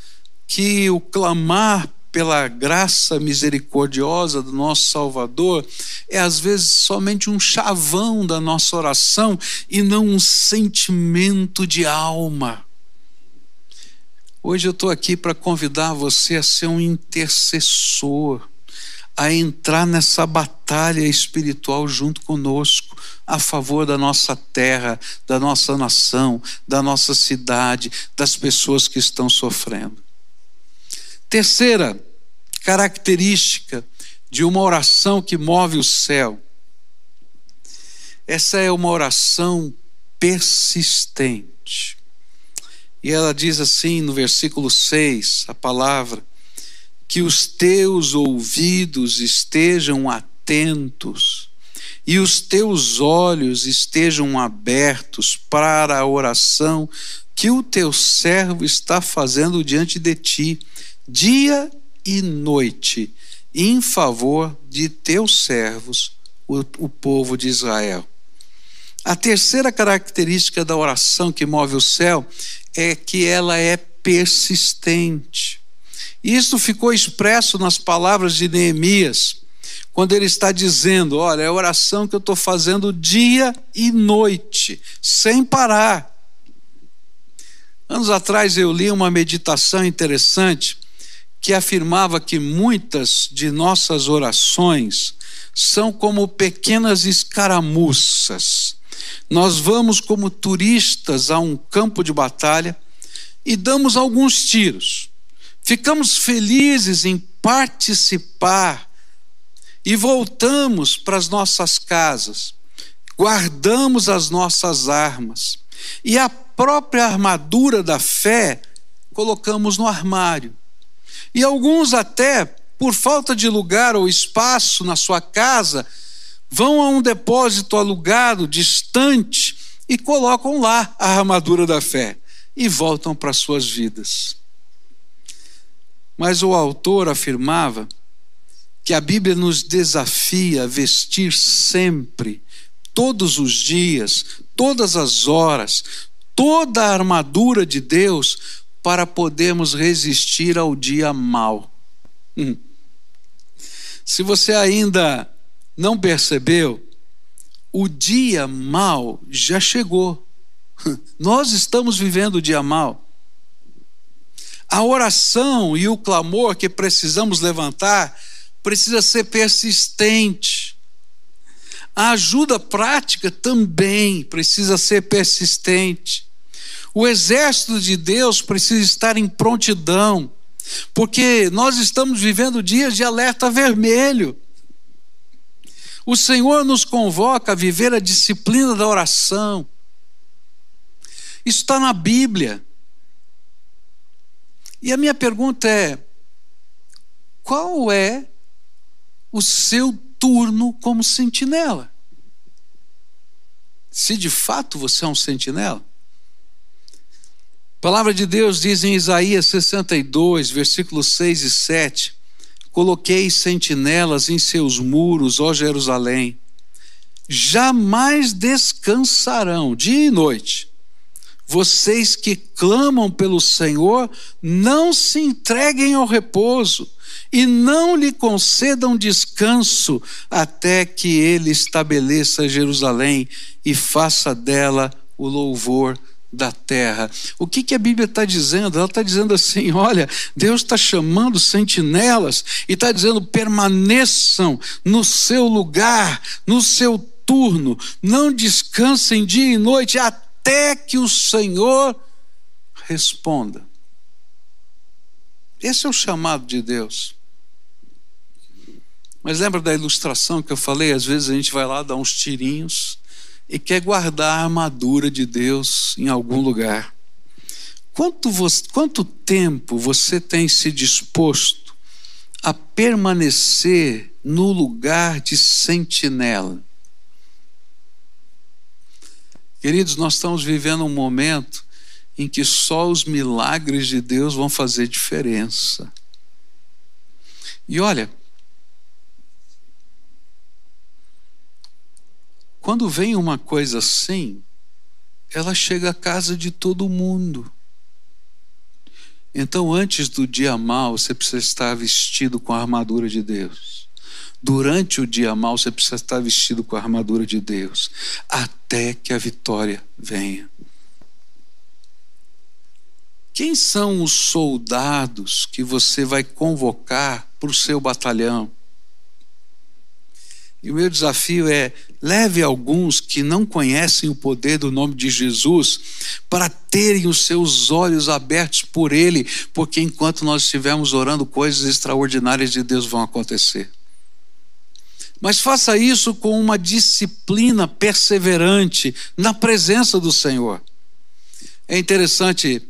que 0.47 0.89
o 0.89 0.99
clamar 0.99 1.87
pela 2.11 2.49
graça 2.49 3.21
misericordiosa 3.21 4.41
do 4.41 4.51
nosso 4.51 4.85
Salvador 4.85 5.67
é 6.09 6.19
às 6.19 6.41
vezes 6.41 6.77
somente 6.77 7.29
um 7.29 7.39
chavão 7.39 8.25
da 8.25 8.41
nossa 8.41 8.75
oração 8.75 9.39
e 9.69 9.83
não 9.83 10.07
um 10.07 10.19
sentimento 10.19 11.67
de 11.67 11.85
alma. 11.85 12.65
Hoje 14.43 14.67
eu 14.67 14.73
estou 14.73 14.89
aqui 14.89 15.19
para 15.19 15.35
convidar 15.35 15.93
você 15.93 16.37
a 16.37 16.43
ser 16.43 16.67
um 16.67 16.81
intercessor 16.81 18.49
a 19.21 19.31
entrar 19.31 19.87
nessa 19.87 20.27
batalha 20.27 21.07
espiritual 21.07 21.87
junto 21.87 22.23
conosco, 22.23 22.97
a 23.27 23.39
favor 23.39 23.85
da 23.85 23.99
nossa 23.99 24.35
terra, 24.35 24.99
da 25.27 25.39
nossa 25.39 25.77
nação, 25.77 26.43
da 26.67 26.83
nossa 26.83 27.15
cidade, 27.15 27.93
das 28.17 28.35
pessoas 28.35 28.89
que 28.89 28.99
estão 28.99 29.29
sofrendo. 29.29 30.03
Terceira 31.29 32.03
característica 32.63 33.85
de 34.31 34.43
uma 34.43 34.63
oração 34.63 35.21
que 35.21 35.37
move 35.37 35.77
o 35.77 35.85
céu. 35.85 36.41
Essa 38.27 38.57
é 38.57 38.73
uma 38.73 38.89
oração 38.89 39.71
persistente. 40.19 41.99
E 43.03 43.13
ela 43.13 43.35
diz 43.35 43.61
assim 43.61 44.01
no 44.01 44.15
versículo 44.15 44.71
6, 44.71 45.45
a 45.47 45.55
palavra: 45.55 46.25
que 47.11 47.23
os 47.23 47.49
teus 47.49 48.15
ouvidos 48.15 49.19
estejam 49.19 50.09
atentos 50.09 51.51
e 52.07 52.21
os 52.21 52.41
teus 52.41 53.01
olhos 53.01 53.67
estejam 53.67 54.39
abertos 54.39 55.37
para 55.37 55.99
a 55.99 56.07
oração 56.07 56.89
que 57.35 57.51
o 57.51 57.65
teu 57.65 57.93
servo 57.93 58.65
está 58.65 59.01
fazendo 59.01 59.65
diante 59.65 59.99
de 59.99 60.15
ti, 60.15 60.61
dia 61.09 61.69
e 62.07 62.23
noite, 62.23 63.13
em 63.53 63.83
favor 63.83 64.57
de 64.69 64.89
teus 64.89 65.41
servos, 65.41 66.13
o, 66.47 66.61
o 66.79 66.89
povo 66.89 67.37
de 67.37 67.49
Israel. 67.49 68.09
A 69.05 69.17
terceira 69.17 69.73
característica 69.73 70.65
da 70.65 70.77
oração 70.77 71.33
que 71.33 71.45
move 71.45 71.75
o 71.75 71.81
céu 71.81 72.25
é 72.77 72.95
que 72.95 73.25
ela 73.25 73.59
é 73.59 73.77
persistente. 73.77 75.60
Isso 76.23 76.59
ficou 76.59 76.93
expresso 76.93 77.59
nas 77.59 77.79
palavras 77.79 78.35
de 78.35 78.49
Neemias, 78.49 79.37
quando 79.93 80.13
ele 80.13 80.27
está 80.27 80.53
dizendo: 80.53 81.17
Olha, 81.17 81.43
é 81.43 81.47
a 81.47 81.53
oração 81.53 82.07
que 82.07 82.15
eu 82.15 82.19
estou 82.19 82.37
fazendo 82.37 82.93
dia 82.93 83.55
e 83.75 83.91
noite, 83.91 84.81
sem 85.01 85.45
parar. 85.45 86.11
Anos 87.89 88.09
atrás 88.09 88.57
eu 88.57 88.73
li 88.73 88.91
uma 88.91 89.11
meditação 89.11 89.85
interessante 89.85 90.79
que 91.41 91.53
afirmava 91.53 92.21
que 92.21 92.39
muitas 92.39 93.29
de 93.33 93.51
nossas 93.51 94.09
orações 94.09 95.15
são 95.55 95.93
como 95.93 96.29
pequenas 96.29 97.05
escaramuças. 97.05 98.77
Nós 99.29 99.59
vamos 99.59 100.01
como 100.01 100.31
turistas 100.31 101.31
a 101.31 101.39
um 101.39 101.57
campo 101.57 102.05
de 102.05 102.13
batalha 102.13 102.77
e 103.45 103.57
damos 103.57 103.97
alguns 103.97 104.45
tiros. 104.45 105.10
Ficamos 105.63 106.17
felizes 106.17 107.05
em 107.05 107.19
participar 107.19 108.91
e 109.85 109.97
voltamos 109.97 110.97
para 110.97 111.17
as 111.17 111.29
nossas 111.29 111.79
casas, 111.79 112.55
guardamos 113.17 114.09
as 114.09 114.31
nossas 114.31 114.89
armas 114.89 115.59
e 116.05 116.19
a 116.19 116.29
própria 116.29 117.07
armadura 117.07 117.83
da 117.83 117.99
fé 117.99 118.61
colocamos 119.15 119.79
no 119.79 119.87
armário. 119.87 120.55
E 121.35 121.43
alguns 121.43 121.95
até, 121.95 122.45
por 122.79 122.95
falta 122.95 123.35
de 123.37 123.49
lugar 123.49 123.97
ou 123.97 124.09
espaço 124.09 124.85
na 124.85 124.97
sua 124.97 125.21
casa, 125.21 125.87
vão 126.51 126.83
a 126.83 126.89
um 126.89 127.01
depósito 127.01 127.77
alugado, 127.77 128.49
distante, 128.49 129.57
e 129.89 129.99
colocam 129.99 130.61
lá 130.61 130.95
a 130.99 131.19
armadura 131.19 131.67
da 131.67 131.81
fé 131.81 132.17
e 132.57 132.69
voltam 132.69 133.15
para 133.15 133.33
suas 133.33 133.69
vidas. 133.69 134.37
Mas 136.21 136.43
o 136.43 136.53
autor 136.53 137.09
afirmava 137.09 137.89
que 138.85 138.93
a 138.93 139.01
Bíblia 139.01 139.35
nos 139.35 139.63
desafia 139.63 140.65
a 140.65 140.67
vestir 140.67 141.33
sempre, 141.33 142.43
todos 142.93 143.39
os 143.39 143.55
dias, 143.55 144.27
todas 144.55 144.97
as 144.97 145.27
horas, 145.27 145.83
toda 146.37 146.85
a 146.85 146.93
armadura 146.93 147.65
de 147.65 147.81
Deus 147.81 148.67
para 148.83 149.07
podermos 149.07 149.73
resistir 149.73 150.59
ao 150.59 150.77
dia 150.77 151.11
mal. 151.15 151.75
Hum. 152.37 152.55
Se 154.05 154.23
você 154.23 154.53
ainda 154.53 155.27
não 155.75 155.99
percebeu, 155.99 156.87
o 157.73 157.89
dia 157.89 158.47
mal 158.47 159.19
já 159.31 159.59
chegou. 159.59 160.29
Nós 161.19 161.53
estamos 161.53 161.97
vivendo 161.97 162.35
o 162.35 162.43
dia 162.43 162.63
mal. 162.63 163.10
A 164.71 164.85
oração 164.85 165.77
e 165.77 165.89
o 165.89 165.97
clamor 165.97 166.55
que 166.55 166.69
precisamos 166.69 167.41
levantar 167.41 168.17
precisa 168.63 169.03
ser 169.03 169.25
persistente. 169.25 170.79
A 171.95 172.11
ajuda 172.11 172.59
prática 172.59 173.31
também 173.31 174.23
precisa 174.23 174.79
ser 174.79 175.03
persistente. 175.03 176.31
O 176.95 177.07
exército 177.07 177.81
de 177.81 177.97
Deus 177.97 178.41
precisa 178.41 178.83
estar 178.83 179.17
em 179.17 179.29
prontidão, 179.29 180.33
porque 180.95 181.51
nós 181.51 181.77
estamos 181.79 182.21
vivendo 182.21 182.63
dias 182.63 182.95
de 182.95 183.03
alerta 183.03 183.51
vermelho. 183.51 184.37
O 186.07 186.17
Senhor 186.17 186.65
nos 186.65 186.85
convoca 186.85 187.53
a 187.53 187.57
viver 187.57 187.93
a 187.93 187.99
disciplina 187.99 188.75
da 188.77 188.87
oração. 188.87 189.69
Isso 191.45 191.63
está 191.63 191.81
na 191.81 191.93
Bíblia. 191.93 192.65
E 194.83 194.93
a 194.93 194.97
minha 194.97 195.15
pergunta 195.15 195.69
é: 195.69 195.99
qual 197.43 197.91
é 197.91 198.27
o 199.31 199.43
seu 199.43 199.93
turno 200.19 200.73
como 200.75 201.03
sentinela? 201.03 201.93
Se 203.91 204.17
de 204.17 204.31
fato 204.31 204.79
você 204.79 205.05
é 205.05 205.09
um 205.09 205.15
sentinela? 205.15 205.85
A 207.77 207.81
palavra 207.81 208.15
de 208.15 208.27
Deus 208.27 208.61
diz 208.61 208.85
em 208.85 208.95
Isaías 208.95 209.47
62, 209.47 210.51
versículos 210.51 211.13
6 211.13 211.43
e 211.43 211.51
7: 211.51 212.15
Coloquei 212.71 213.31
sentinelas 213.31 214.29
em 214.29 214.39
seus 214.39 214.79
muros, 214.79 215.41
ó 215.41 215.53
Jerusalém, 215.53 216.39
jamais 217.29 218.33
descansarão 218.33 219.75
dia 219.75 220.07
e 220.07 220.11
noite. 220.11 220.70
Vocês 221.51 222.15
que 222.15 222.37
clamam 222.37 223.11
pelo 223.11 223.41
Senhor, 223.41 224.09
não 224.41 224.93
se 224.93 225.19
entreguem 225.19 225.95
ao 225.95 226.07
repouso 226.07 226.89
e 227.33 227.45
não 227.45 227.97
lhe 227.97 228.13
concedam 228.13 228.97
descanso 228.97 230.01
até 230.31 230.85
que 230.85 231.09
ele 231.09 231.51
estabeleça 231.51 232.49
Jerusalém 232.49 233.29
e 233.65 233.75
faça 233.75 234.33
dela 234.33 234.93
o 235.19 235.27
louvor 235.27 235.99
da 236.33 236.53
terra. 236.53 237.11
O 237.37 237.49
que, 237.49 237.65
que 237.65 237.75
a 237.75 237.81
Bíblia 237.81 238.05
está 238.05 238.25
dizendo? 238.25 238.79
Ela 238.79 238.87
está 238.87 239.03
dizendo 239.03 239.35
assim: 239.35 239.73
olha, 239.75 240.09
Deus 240.37 240.61
está 240.61 240.77
chamando 240.77 241.41
sentinelas 241.41 242.45
e 242.69 242.75
está 242.75 242.93
dizendo: 242.93 243.21
permaneçam 243.21 244.57
no 244.85 245.03
seu 245.03 245.49
lugar, 245.49 246.23
no 246.47 246.63
seu 246.63 246.97
turno, 247.27 247.77
não 248.01 248.33
descansem 248.33 249.27
dia 249.27 249.53
e 249.55 249.59
noite 249.59 249.99
até 249.99 250.30
que 250.91 250.99
o 250.99 251.09
Senhor 251.09 251.95
responda. 252.83 253.65
Esse 255.63 255.87
é 255.87 255.89
o 255.89 255.93
chamado 255.93 256.45
de 256.45 256.61
Deus. 256.61 257.15
Mas 259.23 259.39
lembra 259.39 259.61
da 259.61 259.73
ilustração 259.73 260.43
que 260.43 260.53
eu 260.53 260.57
falei? 260.57 260.93
Às 260.93 261.05
vezes 261.05 261.31
a 261.31 261.35
gente 261.35 261.53
vai 261.53 261.65
lá 261.65 261.85
dar 261.85 261.95
uns 261.95 262.13
tirinhos 262.13 262.99
e 263.49 263.57
quer 263.57 263.81
guardar 263.83 264.41
a 264.41 264.43
armadura 264.43 265.09
de 265.09 265.25
Deus 265.25 265.95
em 265.97 266.09
algum 266.09 266.41
lugar. 266.41 266.93
Quanto, 267.93 268.29
você, 268.29 268.65
quanto 268.73 269.05
tempo 269.05 269.79
você 269.79 270.21
tem 270.21 270.49
se 270.49 270.73
disposto 270.73 271.77
a 272.43 272.53
permanecer 272.53 274.13
no 274.25 274.51
lugar 274.51 275.21
de 275.21 275.37
sentinela? 275.37 276.61
Queridos, 279.61 279.97
nós 279.97 280.15
estamos 280.15 280.43
vivendo 280.43 280.85
um 280.85 280.89
momento 280.89 281.65
em 282.17 282.29
que 282.29 282.45
só 282.45 282.91
os 282.91 283.05
milagres 283.05 283.87
de 283.87 284.01
Deus 284.01 284.35
vão 284.35 284.49
fazer 284.49 284.89
diferença. 284.89 285.93
E 287.69 287.81
olha, 287.81 288.11
Quando 292.61 292.89
vem 292.89 293.17
uma 293.17 293.39
coisa 293.39 293.79
assim, 293.79 294.43
ela 295.33 295.55
chega 295.55 295.91
à 295.91 295.95
casa 295.95 296.37
de 296.37 296.51
todo 296.51 296.89
mundo. 296.89 297.51
Então, 299.35 299.73
antes 299.73 300.09
do 300.09 300.27
dia 300.27 300.57
mal, 300.59 300.97
você 300.97 301.15
precisa 301.15 301.39
estar 301.39 301.75
vestido 301.75 302.39
com 302.39 302.53
a 302.53 302.61
armadura 302.61 303.09
de 303.09 303.23
Deus. 303.23 303.89
Durante 304.43 305.01
o 305.01 305.07
dia 305.07 305.35
mal, 305.35 305.59
você 305.59 305.71
precisa 305.71 305.97
estar 305.97 306.19
vestido 306.21 306.65
com 306.65 306.75
a 306.75 306.81
armadura 306.81 307.27
de 307.27 307.41
Deus, 307.41 307.91
até 308.29 308.95
que 308.95 309.13
a 309.13 309.19
vitória 309.19 309.83
venha. 309.99 310.49
Quem 313.35 313.55
são 313.55 314.03
os 314.03 314.13
soldados 314.13 315.47
que 315.47 315.63
você 315.63 316.05
vai 316.05 316.25
convocar 316.25 317.29
para 317.39 317.51
o 317.51 317.55
seu 317.55 317.81
batalhão? 317.81 318.51
E 320.63 320.71
o 320.71 320.75
meu 320.75 320.91
desafio 320.91 321.49
é: 321.49 321.73
leve 322.03 322.43
alguns 322.43 323.01
que 323.01 323.23
não 323.23 323.47
conhecem 323.47 324.11
o 324.11 324.15
poder 324.15 324.59
do 324.59 324.71
nome 324.71 324.95
de 324.95 325.09
Jesus 325.09 325.81
para 326.29 326.49
terem 326.49 327.07
os 327.07 327.25
seus 327.25 327.71
olhos 327.71 328.09
abertos 328.09 328.63
por 328.63 328.93
Ele, 328.93 329.27
porque 329.55 329.81
enquanto 329.81 330.25
nós 330.25 330.43
estivermos 330.43 330.93
orando, 330.93 331.25
coisas 331.25 331.65
extraordinárias 331.65 332.51
de 332.53 332.63
Deus 332.63 332.87
vão 332.87 333.03
acontecer. 333.03 333.71
Mas 335.21 335.41
faça 335.41 335.77
isso 335.77 336.15
com 336.15 336.41
uma 336.41 336.59
disciplina 336.59 337.69
perseverante 337.69 338.95
na 339.17 339.35
presença 339.35 340.01
do 340.01 340.13
Senhor. 340.13 340.63
É 341.69 341.79
interessante 341.79 342.63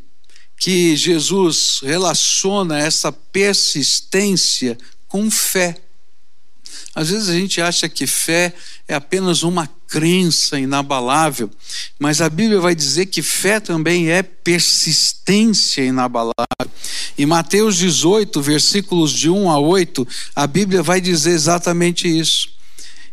que 0.58 0.94
Jesus 0.94 1.80
relaciona 1.82 2.78
essa 2.78 3.10
persistência 3.10 4.76
com 5.08 5.30
fé. 5.30 5.80
Às 6.94 7.10
vezes 7.10 7.28
a 7.28 7.34
gente 7.34 7.60
acha 7.60 7.88
que 7.88 8.06
fé 8.06 8.52
é 8.86 8.94
apenas 8.94 9.42
uma 9.42 9.68
crença 9.86 10.58
inabalável, 10.58 11.50
mas 11.98 12.20
a 12.20 12.28
Bíblia 12.28 12.60
vai 12.60 12.74
dizer 12.74 13.06
que 13.06 13.22
fé 13.22 13.58
também 13.58 14.10
é 14.10 14.22
persistência 14.22 15.82
inabalável. 15.82 16.34
Em 17.18 17.26
Mateus 17.26 17.76
18, 17.76 18.40
versículos 18.40 19.12
de 19.12 19.28
1 19.28 19.50
a 19.50 19.58
8, 19.58 20.06
a 20.34 20.46
Bíblia 20.46 20.82
vai 20.82 21.00
dizer 21.00 21.32
exatamente 21.32 22.06
isso. 22.06 22.59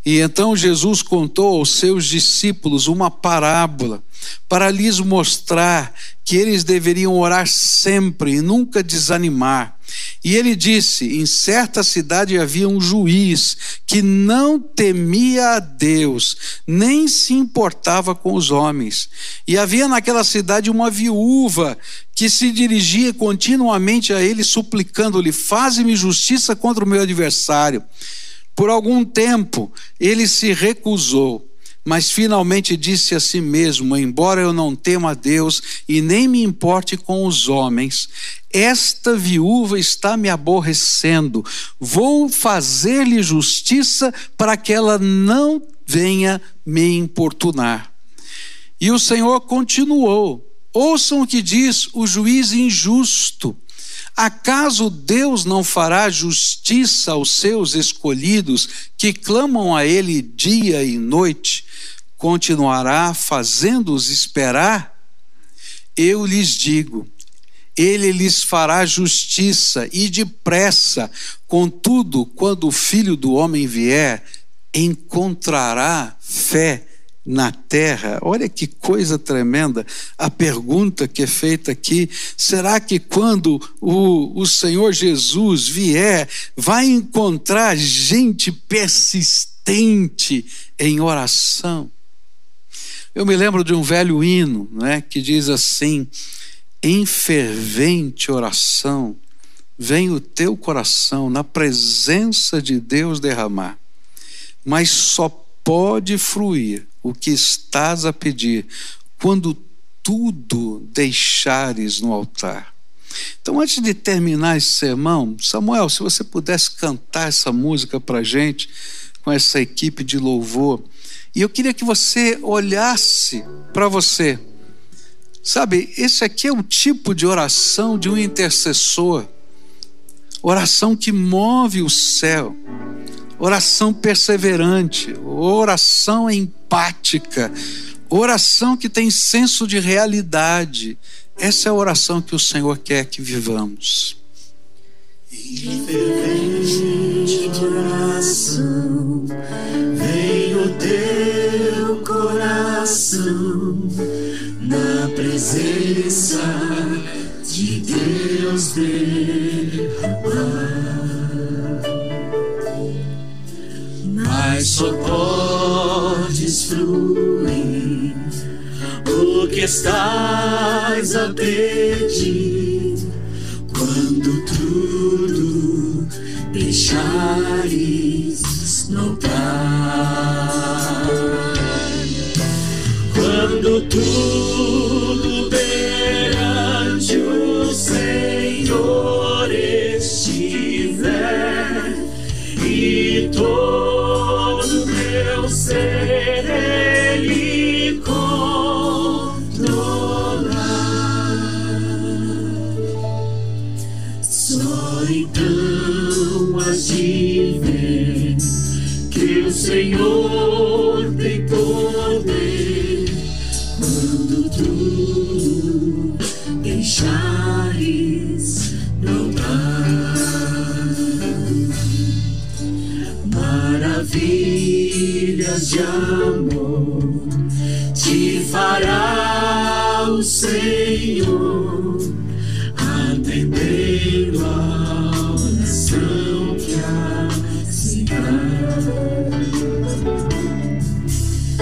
E 0.06 0.20
então 0.20 0.56
Jesus 0.56 1.02
contou 1.02 1.58
aos 1.58 1.72
seus 1.72 2.06
discípulos 2.06 2.88
uma 2.88 3.12
parábola 3.12 4.04
para 4.48 4.72
lhes 4.72 5.00
mostrar 5.00 5.94
que 6.24 6.36
eles 6.36 6.64
deveriam 6.64 7.18
orar 7.18 7.48
sempre 7.48 8.36
e 8.36 8.42
nunca 8.42 8.84
desanimar. 8.84 9.78
E 10.24 10.36
ele 10.36 10.56
disse: 10.56 11.18
Em 11.18 11.26
certa 11.26 11.84
cidade 11.84 12.38
havia 12.38 12.68
um 12.68 12.82
juiz 12.82 13.58
que 13.86 14.02
não 14.02 14.60
temia 14.60 15.56
a 15.56 15.60
Deus, 15.60 16.36
nem 16.66 17.08
se 17.08 17.34
importava 17.34 18.14
com 18.14 18.34
os 18.34 18.52
homens. 18.52 19.10
E 19.48 19.58
havia 19.58 19.88
naquela 19.88 20.24
cidade 20.24 20.70
uma 20.70 20.90
viúva 20.90 21.78
que 22.14 22.30
se 22.30 22.52
dirigia 22.52 23.14
continuamente 23.14 24.12
a 24.12 24.22
ele, 24.22 24.44
suplicando-lhe: 24.44 25.32
Faze-me 25.32 25.96
justiça 25.96 26.56
contra 26.56 26.84
o 26.84 26.88
meu 26.88 27.02
adversário. 27.02 27.84
Por 28.58 28.70
algum 28.70 29.06
tempo 29.06 29.72
ele 29.98 30.28
se 30.28 30.52
recusou 30.52 31.48
mas 31.88 32.12
finalmente 32.12 32.76
disse 32.76 33.16
a 33.16 33.20
si 33.20 33.40
mesmo: 33.40 33.96
Embora 33.96 34.42
eu 34.42 34.52
não 34.52 34.76
tema 34.76 35.12
a 35.12 35.14
Deus 35.14 35.62
e 35.88 36.02
nem 36.02 36.28
me 36.28 36.44
importe 36.44 36.98
com 36.98 37.26
os 37.26 37.48
homens, 37.48 38.10
esta 38.52 39.16
viúva 39.16 39.80
está 39.80 40.18
me 40.18 40.28
aborrecendo. 40.28 41.46
Vou 41.80 42.28
fazer-lhe 42.28 43.24
justiça 43.24 44.14
para 44.36 44.58
que 44.58 44.74
ela 44.74 45.00
não 45.00 45.62
venha 45.86 46.42
me 46.66 46.98
importunar. 46.98 47.90
E 48.82 48.92
o 48.92 49.00
Senhor 49.00 49.40
continuou: 49.40 50.46
Ouçam 50.74 51.22
o 51.22 51.28
que 51.28 51.42
diz 51.42 51.88
o 51.94 52.06
juiz 52.06 52.52
injusto. 52.52 53.56
Acaso 54.18 54.90
Deus 54.90 55.46
não 55.46 55.64
fará 55.64 56.10
justiça 56.10 57.12
aos 57.12 57.30
seus 57.36 57.76
escolhidos 57.76 58.68
que 58.98 59.14
clamam 59.14 59.76
a 59.76 59.86
Ele 59.86 60.24
dia 60.24 60.84
e 60.84 60.98
noite? 60.98 61.64
Continuará 62.18 63.14
fazendo-os 63.14 64.10
esperar? 64.10 64.92
Eu 65.96 66.26
lhes 66.26 66.50
digo, 66.50 67.08
ele 67.78 68.12
lhes 68.12 68.42
fará 68.42 68.84
justiça 68.88 69.88
e 69.94 70.10
depressa. 70.10 71.12
Contudo, 71.46 72.26
quando 72.26 72.68
o 72.68 72.72
filho 72.72 73.16
do 73.16 73.34
homem 73.34 73.68
vier, 73.68 74.24
encontrará 74.74 76.18
fé 76.20 76.87
na 77.28 77.52
terra. 77.52 78.18
Olha 78.22 78.48
que 78.48 78.66
coisa 78.66 79.20
tremenda 79.20 79.86
a 80.18 80.32
pergunta 80.32 81.10
que 81.10 81.24
é 81.24 81.28
feita 81.28 81.74
aqui. 81.74 82.10
Será 82.38 82.80
que 82.80 82.98
quando 82.98 83.62
o, 83.82 84.40
o 84.40 84.46
Senhor 84.46 84.94
Jesus 84.94 85.68
vier, 85.68 86.30
vai 86.56 86.86
encontrar 86.86 87.76
gente 87.76 88.50
persistente 88.50 90.46
em 90.80 91.02
oração? 91.02 91.92
Eu 93.14 93.26
me 93.26 93.36
lembro 93.36 93.62
de 93.62 93.74
um 93.74 93.84
velho 93.84 94.24
hino 94.24 94.70
né, 94.72 95.02
que 95.02 95.22
diz 95.22 95.50
assim: 95.50 96.08
em 96.82 97.06
fervente 97.06 98.32
oração, 98.32 99.18
vem 99.78 100.12
o 100.12 100.22
teu 100.22 100.56
coração 100.56 101.30
na 101.30 101.44
presença 101.44 102.62
de 102.62 102.80
Deus 102.80 103.20
derramar, 103.20 103.78
mas 104.64 104.90
só 104.90 105.28
pode 105.62 106.18
fruir 106.18 106.88
o 107.10 107.14
que 107.14 107.32
estás 107.32 108.06
a 108.06 108.14
pedir 108.14 108.66
quando 109.22 109.54
tudo 110.04 110.88
deixares 110.92 112.00
no 112.00 112.14
altar. 112.14 112.74
Então, 113.42 113.60
antes 113.60 113.82
de 113.82 113.94
terminar 113.94 114.58
esse 114.58 114.72
sermão, 114.74 115.36
Samuel, 115.40 115.90
se 115.90 116.00
você 116.00 116.24
pudesse 116.24 116.72
cantar 116.72 117.30
essa 117.30 117.52
música 117.52 118.00
para 118.00 118.24
gente, 118.24 118.70
com 119.24 119.32
essa 119.32 119.60
equipe 119.60 120.04
de 120.04 120.18
louvor, 120.18 120.84
e 121.36 121.42
eu 121.42 121.50
queria 121.50 121.74
que 121.74 121.84
você 121.84 122.40
olhasse 122.42 123.44
para 123.74 123.88
você. 123.88 124.40
Sabe, 125.44 125.94
esse 125.98 126.24
aqui 126.24 126.48
é 126.48 126.52
o 126.52 126.64
tipo 126.64 127.14
de 127.14 127.26
oração 127.26 127.98
de 127.98 128.10
um 128.10 128.18
intercessor. 128.18 129.28
Oração 130.42 130.96
que 130.96 131.12
move 131.12 131.82
o 131.82 131.90
céu 131.90 132.56
oração 133.40 133.94
perseverante, 133.94 135.14
oração 135.24 136.30
empática, 136.30 137.52
oração 138.10 138.76
que 138.76 138.90
tem 138.90 139.12
senso 139.12 139.68
de 139.68 139.80
realidade. 139.80 140.98
Essa 141.38 141.70
é 141.70 141.72
a 141.72 141.74
oração 141.74 142.22
que 142.22 142.36
o 142.36 142.40
Senhor 142.40 142.78
quer 142.78 143.06
que 143.06 143.22
vivamos. 143.22 144.18
Vem 149.96 150.56
o 150.56 150.70
teu 150.80 152.02
coração 152.06 153.78
na 154.62 155.10
presença 155.16 156.42
de 157.46 157.82
Deus 157.82 158.72
derramar. 158.74 159.77
Só 164.68 164.92
podes 164.92 166.64
fluir 166.64 168.16
o 169.08 169.48
que 169.48 169.62
estás 169.62 171.16
a 171.16 171.30
pedir 171.30 172.98
quando 173.70 174.46
tudo 174.46 176.06
deixares 176.52 178.42
notar. 178.90 180.28
Quando 183.14 183.82
tudo 183.88 184.47
deixares 216.98 218.74
notar. 219.00 220.16
Maravilhas 223.36 224.50
de 225.70 225.80
amor 225.80 227.28
te 227.94 228.40
fará 228.52 230.08
o 230.10 230.24
Senhor, 230.24 231.98
atendendo 232.76 234.44
a 234.46 235.12
oração 235.34 236.56
que 236.58 236.74
assim 237.68 238.06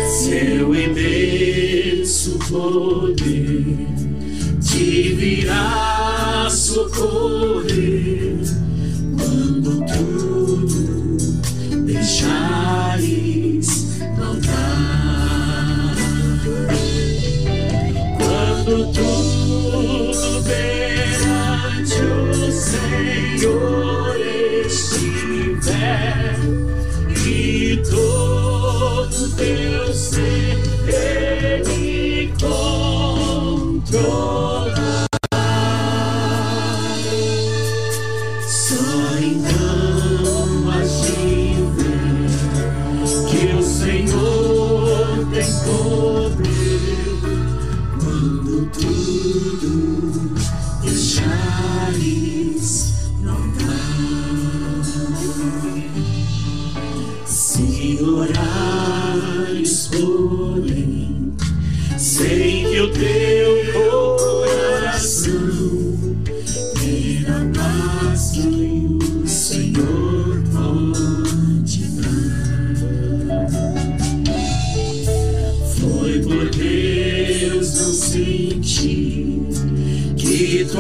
Seu 0.08 0.74
imenso 0.74 2.40
poder 2.50 4.15
te 4.66 5.14
virá 5.14 6.48
socorrer 6.50 8.40
quando 9.16 9.86
tudo 9.86 10.76
deixares. 11.86 13.66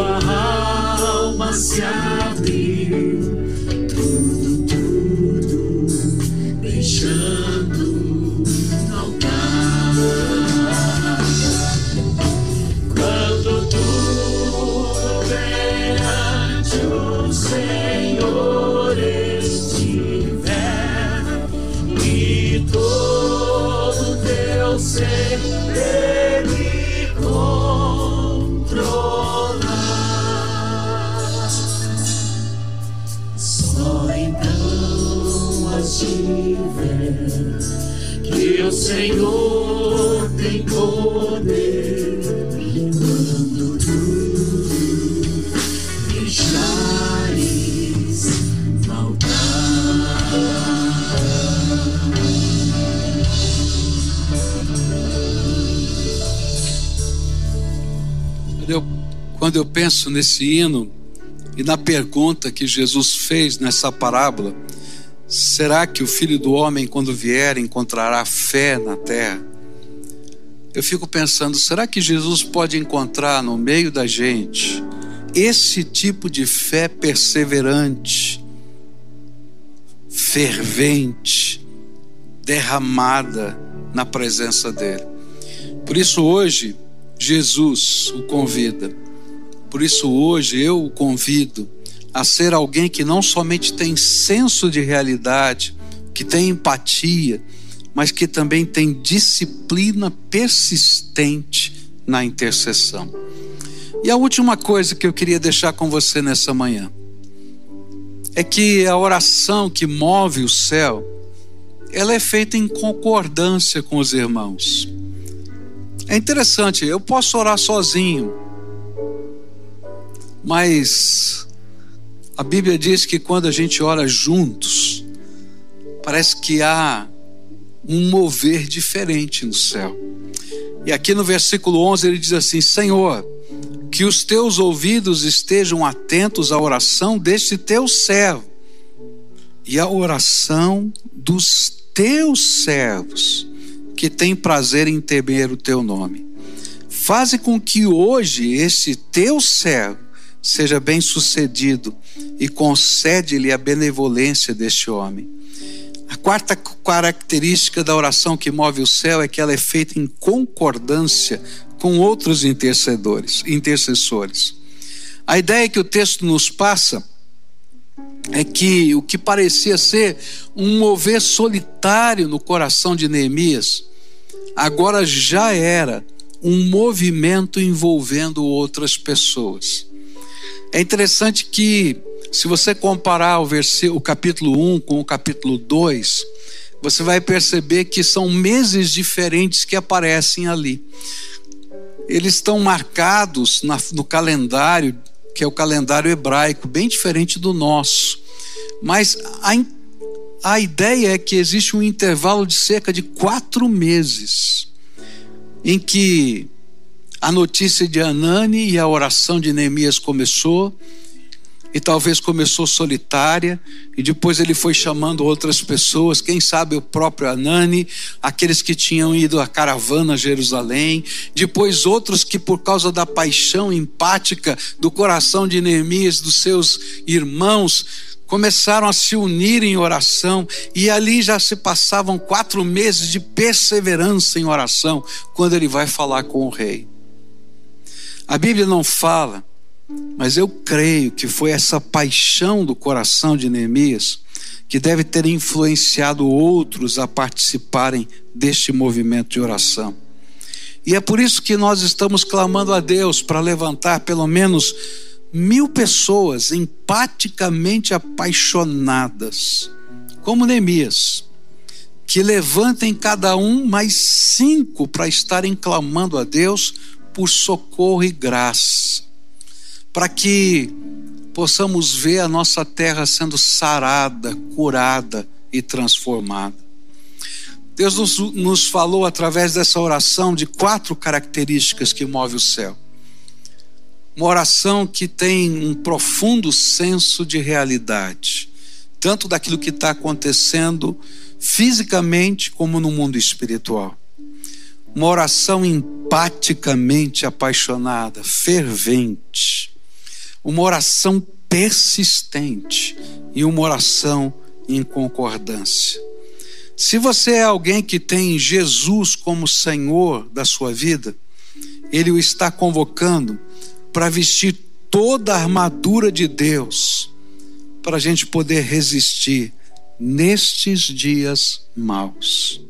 Alma 0.05 1.53
se 1.53 1.83
abriu, 1.83 3.44
Senhor 38.86 40.29
tem 40.38 40.61
poder 40.61 42.19
quando 42.93 43.79
tudo 43.79 45.09
deixares 46.13 47.15
Quando 58.59 58.69
eu, 58.69 58.83
quando 59.39 59.55
eu 59.55 59.65
penso 59.65 60.11
nesse 60.11 60.45
hino 60.45 60.91
e 61.57 61.63
na 61.63 61.75
pergunta 61.75 62.51
que 62.51 62.67
Jesus 62.67 63.15
fez 63.15 63.57
nessa 63.57 63.91
parábola, 63.91 64.55
será 65.27 65.88
que 65.88 66.03
o 66.03 66.07
filho 66.07 66.38
do 66.38 66.53
homem, 66.53 66.86
quando 66.86 67.11
vier, 67.13 67.57
encontrará 67.57 68.23
fé 68.55 68.79
na 68.79 68.95
terra? 68.95 69.45
Eu 70.73 70.81
fico 70.81 71.05
pensando, 71.05 71.57
será 71.57 71.85
que 71.85 71.99
Jesus 71.99 72.41
pode 72.41 72.77
encontrar 72.77 73.43
no 73.43 73.57
meio 73.57 73.91
da 73.91 74.07
gente 74.07 74.81
esse 75.33 75.83
tipo 75.83 76.29
de 76.29 76.45
fé 76.45 76.87
perseverante, 76.87 78.41
fervente, 80.09 81.67
derramada 82.45 83.59
na 83.93 84.05
presença 84.05 84.71
dele? 84.71 85.03
Por 85.85 85.97
isso, 85.97 86.23
hoje, 86.23 86.77
Jesus 87.19 88.13
o 88.15 88.23
convida. 88.23 88.89
Por 89.69 89.81
isso, 89.81 90.09
hoje, 90.09 90.61
eu 90.61 90.85
o 90.85 90.89
convido 90.89 91.69
a 92.13 92.23
ser 92.23 92.53
alguém 92.53 92.87
que 92.87 93.03
não 93.03 93.21
somente 93.21 93.73
tem 93.73 93.97
senso 93.97 94.71
de 94.71 94.79
realidade, 94.79 95.75
que 96.13 96.23
tem 96.23 96.47
empatia, 96.47 97.43
mas 97.95 98.11
que 98.11 98.27
também 98.27 98.65
tem 98.65 98.93
disciplina 99.01 100.11
persistente 100.29 101.89
na 102.05 102.25
intercessão. 102.25 103.09
E 104.03 104.11
a 104.11 104.17
última 104.17 104.57
coisa 104.57 104.93
que 104.93 105.07
eu 105.07 105.13
queria 105.13 105.39
deixar 105.39 105.71
com 105.71 105.89
você 105.89 106.21
nessa 106.21 106.53
manhã 106.53 106.91
é 108.35 108.43
que 108.43 108.85
a 108.85 108.97
oração 108.97 109.69
que 109.69 109.87
move 109.87 110.43
o 110.43 110.49
céu, 110.49 111.03
ela 111.93 112.13
é 112.13 112.19
feita 112.19 112.57
em 112.57 112.67
concordância 112.67 113.81
com 113.81 113.97
os 113.97 114.13
irmãos. 114.13 114.89
É 116.07 116.17
interessante, 116.17 116.85
eu 116.85 116.99
posso 116.99 117.37
orar 117.37 117.57
sozinho, 117.57 118.43
Mas 120.47 121.47
a 122.37 122.43
Bíblia 122.43 122.77
diz 122.77 123.03
que 123.03 123.17
quando 123.17 123.47
a 123.47 123.51
gente 123.51 123.81
ora 123.81 124.07
juntos, 124.07 125.03
parece 126.03 126.39
que 126.39 126.61
há 126.61 127.07
um 127.88 128.09
mover 128.09 128.67
diferente 128.67 129.45
no 129.45 129.53
céu. 129.53 129.95
E 130.86 130.91
aqui 130.91 131.13
no 131.13 131.23
versículo 131.23 131.79
11 131.79 132.07
ele 132.07 132.17
diz 132.17 132.33
assim: 132.33 132.61
Senhor, 132.61 133.25
que 133.91 134.03
os 134.03 134.23
teus 134.23 134.59
ouvidos 134.59 135.23
estejam 135.23 135.86
atentos 135.86 136.51
à 136.51 136.59
oração 136.59 137.17
deste 137.17 137.57
teu 137.57 137.88
servo 137.88 138.45
e 139.65 139.79
à 139.79 139.89
oração 139.89 140.91
dos 141.11 141.71
teus 141.93 142.63
servos 142.63 143.47
que 143.95 144.09
têm 144.09 144.36
prazer 144.36 144.88
em 144.88 144.99
temer 144.99 145.51
o 145.51 145.57
teu 145.57 145.81
nome. 145.81 146.25
Faze 146.89 147.38
com 147.38 147.59
que 147.59 147.86
hoje 147.86 148.53
esse 148.53 148.95
teu 148.95 149.39
servo 149.39 149.99
seja 150.41 150.79
bem 150.79 151.01
sucedido 151.01 151.95
e 152.39 152.47
concede-lhe 152.47 153.51
a 153.51 153.57
benevolência 153.57 154.53
deste 154.53 154.91
homem. 154.91 155.34
A 156.09 156.15
quarta 156.15 156.55
característica 156.55 157.83
da 157.83 157.95
oração 157.95 158.37
que 158.37 158.51
move 158.51 158.81
o 158.81 158.87
céu 158.87 159.21
é 159.21 159.27
que 159.27 159.41
ela 159.41 159.53
é 159.53 159.57
feita 159.57 159.99
em 159.99 160.07
concordância 160.07 161.41
com 161.79 161.99
outros 161.99 162.43
intercedores, 162.43 163.43
intercessores. 163.45 164.55
A 165.25 165.39
ideia 165.39 165.67
que 165.67 165.79
o 165.79 165.83
texto 165.83 166.25
nos 166.25 166.49
passa 166.49 167.03
é 168.31 168.43
que 168.43 168.93
o 168.95 169.01
que 169.01 169.17
parecia 169.17 169.77
ser 169.77 170.17
um 170.55 170.79
mover 170.79 171.21
solitário 171.21 172.27
no 172.27 172.39
coração 172.39 172.95
de 172.95 173.07
Neemias, 173.07 173.83
agora 174.55 175.05
já 175.05 175.53
era 175.53 176.05
um 176.41 176.69
movimento 176.69 177.59
envolvendo 177.59 178.43
outras 178.43 178.97
pessoas. 178.97 179.87
É 180.71 180.81
interessante 180.81 181.45
que, 181.45 181.97
se 182.36 182.47
você 182.47 182.75
comparar 182.75 183.39
o, 183.39 183.45
versículo, 183.45 183.97
o 183.97 184.01
capítulo 184.01 184.75
1 184.75 184.81
com 184.81 184.99
o 184.99 185.05
capítulo 185.05 185.57
2, 185.57 186.25
você 186.81 187.01
vai 187.01 187.21
perceber 187.21 187.86
que 187.86 188.03
são 188.03 188.29
meses 188.29 188.91
diferentes 188.91 189.63
que 189.63 189.75
aparecem 189.75 190.45
ali. 190.45 190.83
Eles 192.09 192.36
estão 192.36 192.59
marcados 192.59 193.61
na, 193.63 193.77
no 193.93 194.03
calendário, 194.03 194.97
que 195.33 195.45
é 195.45 195.47
o 195.47 195.51
calendário 195.51 196.11
hebraico, 196.11 196.67
bem 196.67 196.89
diferente 196.89 197.39
do 197.39 197.53
nosso. 197.53 198.19
Mas 198.83 199.17
a, 199.41 199.53
a 200.43 200.59
ideia 200.59 201.13
é 201.13 201.17
que 201.17 201.38
existe 201.38 201.75
um 201.75 201.81
intervalo 201.81 202.45
de 202.45 202.55
cerca 202.55 202.91
de 202.91 203.01
quatro 203.01 203.69
meses 203.69 204.67
em 205.63 205.79
que 205.79 206.47
a 207.21 207.31
notícia 207.31 207.88
de 207.88 208.01
Anani 208.01 208.69
e 208.69 208.77
a 208.77 208.86
oração 208.86 209.39
de 209.39 209.53
Neemias 209.53 209.97
começou, 209.97 210.77
e 211.76 211.80
talvez 211.82 212.21
começou 212.21 212.65
solitária, 212.65 213.59
e 213.97 214.01
depois 214.01 214.39
ele 214.39 214.53
foi 214.53 214.73
chamando 214.73 215.26
outras 215.26 215.61
pessoas, 215.61 216.21
quem 216.21 216.39
sabe 216.39 216.78
o 216.78 216.82
próprio 216.82 217.30
Anani, 217.30 217.86
aqueles 218.21 218.61
que 218.61 218.73
tinham 218.73 219.13
ido 219.13 219.41
à 219.41 219.45
caravana 219.45 220.13
a 220.13 220.17
Jerusalém, 220.17 221.03
depois 221.36 221.86
outros 221.86 222.23
que, 222.23 222.39
por 222.39 222.59
causa 222.59 222.93
da 222.93 223.05
paixão 223.05 223.73
empática 223.73 224.57
do 224.80 224.89
coração 224.89 225.45
de 225.45 225.59
Neemias, 225.59 226.21
dos 226.21 226.38
seus 226.38 226.80
irmãos, 227.05 227.86
começaram 228.26 228.88
a 228.88 228.93
se 228.93 229.17
unir 229.17 229.61
em 229.61 229.76
oração, 229.76 230.47
e 230.73 230.89
ali 230.89 231.21
já 231.21 231.38
se 231.41 231.57
passavam 231.57 232.17
quatro 232.17 232.63
meses 232.63 233.11
de 233.11 233.19
perseverança 233.19 234.39
em 234.39 234.45
oração, 234.45 235.03
quando 235.34 235.57
ele 235.57 235.67
vai 235.67 235.88
falar 235.88 236.23
com 236.23 236.47
o 236.47 236.49
rei. 236.49 236.88
A 238.26 238.38
Bíblia 238.38 238.65
não 238.65 238.82
fala, 238.82 239.43
mas 240.17 240.38
eu 240.38 240.47
creio 240.47 241.11
que 241.11 241.27
foi 241.27 241.51
essa 241.51 241.79
paixão 241.79 242.65
do 242.65 242.75
coração 242.75 243.38
de 243.38 243.49
Neemias 243.49 244.19
que 244.67 244.79
deve 244.79 245.03
ter 245.03 245.25
influenciado 245.25 246.27
outros 246.27 246.97
a 246.97 247.07
participarem 247.07 248.07
deste 248.33 248.71
movimento 248.71 249.29
de 249.29 249.39
oração. 249.39 249.95
E 250.86 250.95
é 250.95 250.99
por 250.99 251.19
isso 251.19 251.41
que 251.41 251.57
nós 251.57 251.81
estamos 251.81 252.23
clamando 252.23 252.73
a 252.73 252.79
Deus 252.79 253.21
para 253.21 253.39
levantar 253.39 254.01
pelo 254.01 254.27
menos 254.27 254.73
mil 255.33 255.67
pessoas 255.67 256.51
empaticamente 256.51 257.93
apaixonadas, 257.93 259.69
como 260.21 260.45
Neemias, 260.45 261.25
que 262.05 262.21
levantem 262.21 262.93
cada 262.93 263.36
um 263.36 263.65
mais 263.65 263.95
cinco 263.95 264.88
para 264.88 265.07
estarem 265.07 265.55
clamando 265.55 266.17
a 266.17 266.23
Deus 266.23 266.73
por 267.13 267.27
socorro 267.27 268.03
e 268.03 268.11
graça, 268.11 269.03
para 269.95 270.09
que 270.09 270.69
possamos 271.33 271.95
ver 271.95 272.19
a 272.19 272.27
nossa 272.27 272.65
terra 272.65 273.05
sendo 273.05 273.37
sarada, 273.37 274.35
curada 274.53 275.25
e 275.53 275.61
transformada. 275.61 276.57
Deus 277.75 277.95
nos, 277.95 278.19
nos 278.33 278.67
falou 278.67 279.05
através 279.05 279.53
dessa 279.53 279.79
oração 279.79 280.35
de 280.35 280.45
quatro 280.45 280.97
características 280.97 281.93
que 281.93 282.05
move 282.05 282.35
o 282.35 282.39
céu 282.39 282.77
uma 284.15 284.27
oração 284.27 284.87
que 284.87 285.07
tem 285.07 285.65
um 285.65 285.73
profundo 285.73 286.51
senso 286.51 287.25
de 287.25 287.37
realidade, 287.37 288.49
tanto 288.99 289.27
daquilo 289.27 289.57
que 289.57 289.69
está 289.69 289.89
acontecendo 289.89 290.97
fisicamente 291.37 292.49
como 292.49 292.79
no 292.79 292.89
mundo 292.91 293.17
espiritual. 293.17 293.97
Uma 294.95 295.07
oração 295.07 295.65
empaticamente 295.65 297.25
apaixonada, 297.25 298.23
fervente. 298.23 299.74
Uma 300.45 300.61
oração 300.61 301.19
persistente 301.49 302.95
e 303.33 303.43
uma 303.43 303.61
oração 303.61 304.33
em 304.69 304.81
concordância. 304.81 305.99
Se 306.77 306.97
você 306.97 307.31
é 307.31 307.43
alguém 307.43 307.81
que 307.81 307.99
tem 307.99 308.37
Jesus 308.37 309.15
como 309.15 309.47
Senhor 309.47 310.29
da 310.29 310.45
sua 310.45 310.73
vida, 310.73 311.15
Ele 311.91 312.11
o 312.11 312.19
está 312.19 312.51
convocando 312.51 313.39
para 313.93 314.09
vestir 314.09 314.53
toda 314.89 315.33
a 315.33 315.41
armadura 315.41 316.11
de 316.11 316.27
Deus, 316.27 317.09
para 317.81 317.97
a 317.97 317.99
gente 317.99 318.25
poder 318.25 318.61
resistir 318.61 319.53
nestes 319.99 320.81
dias 320.81 321.65
maus. 321.75 322.61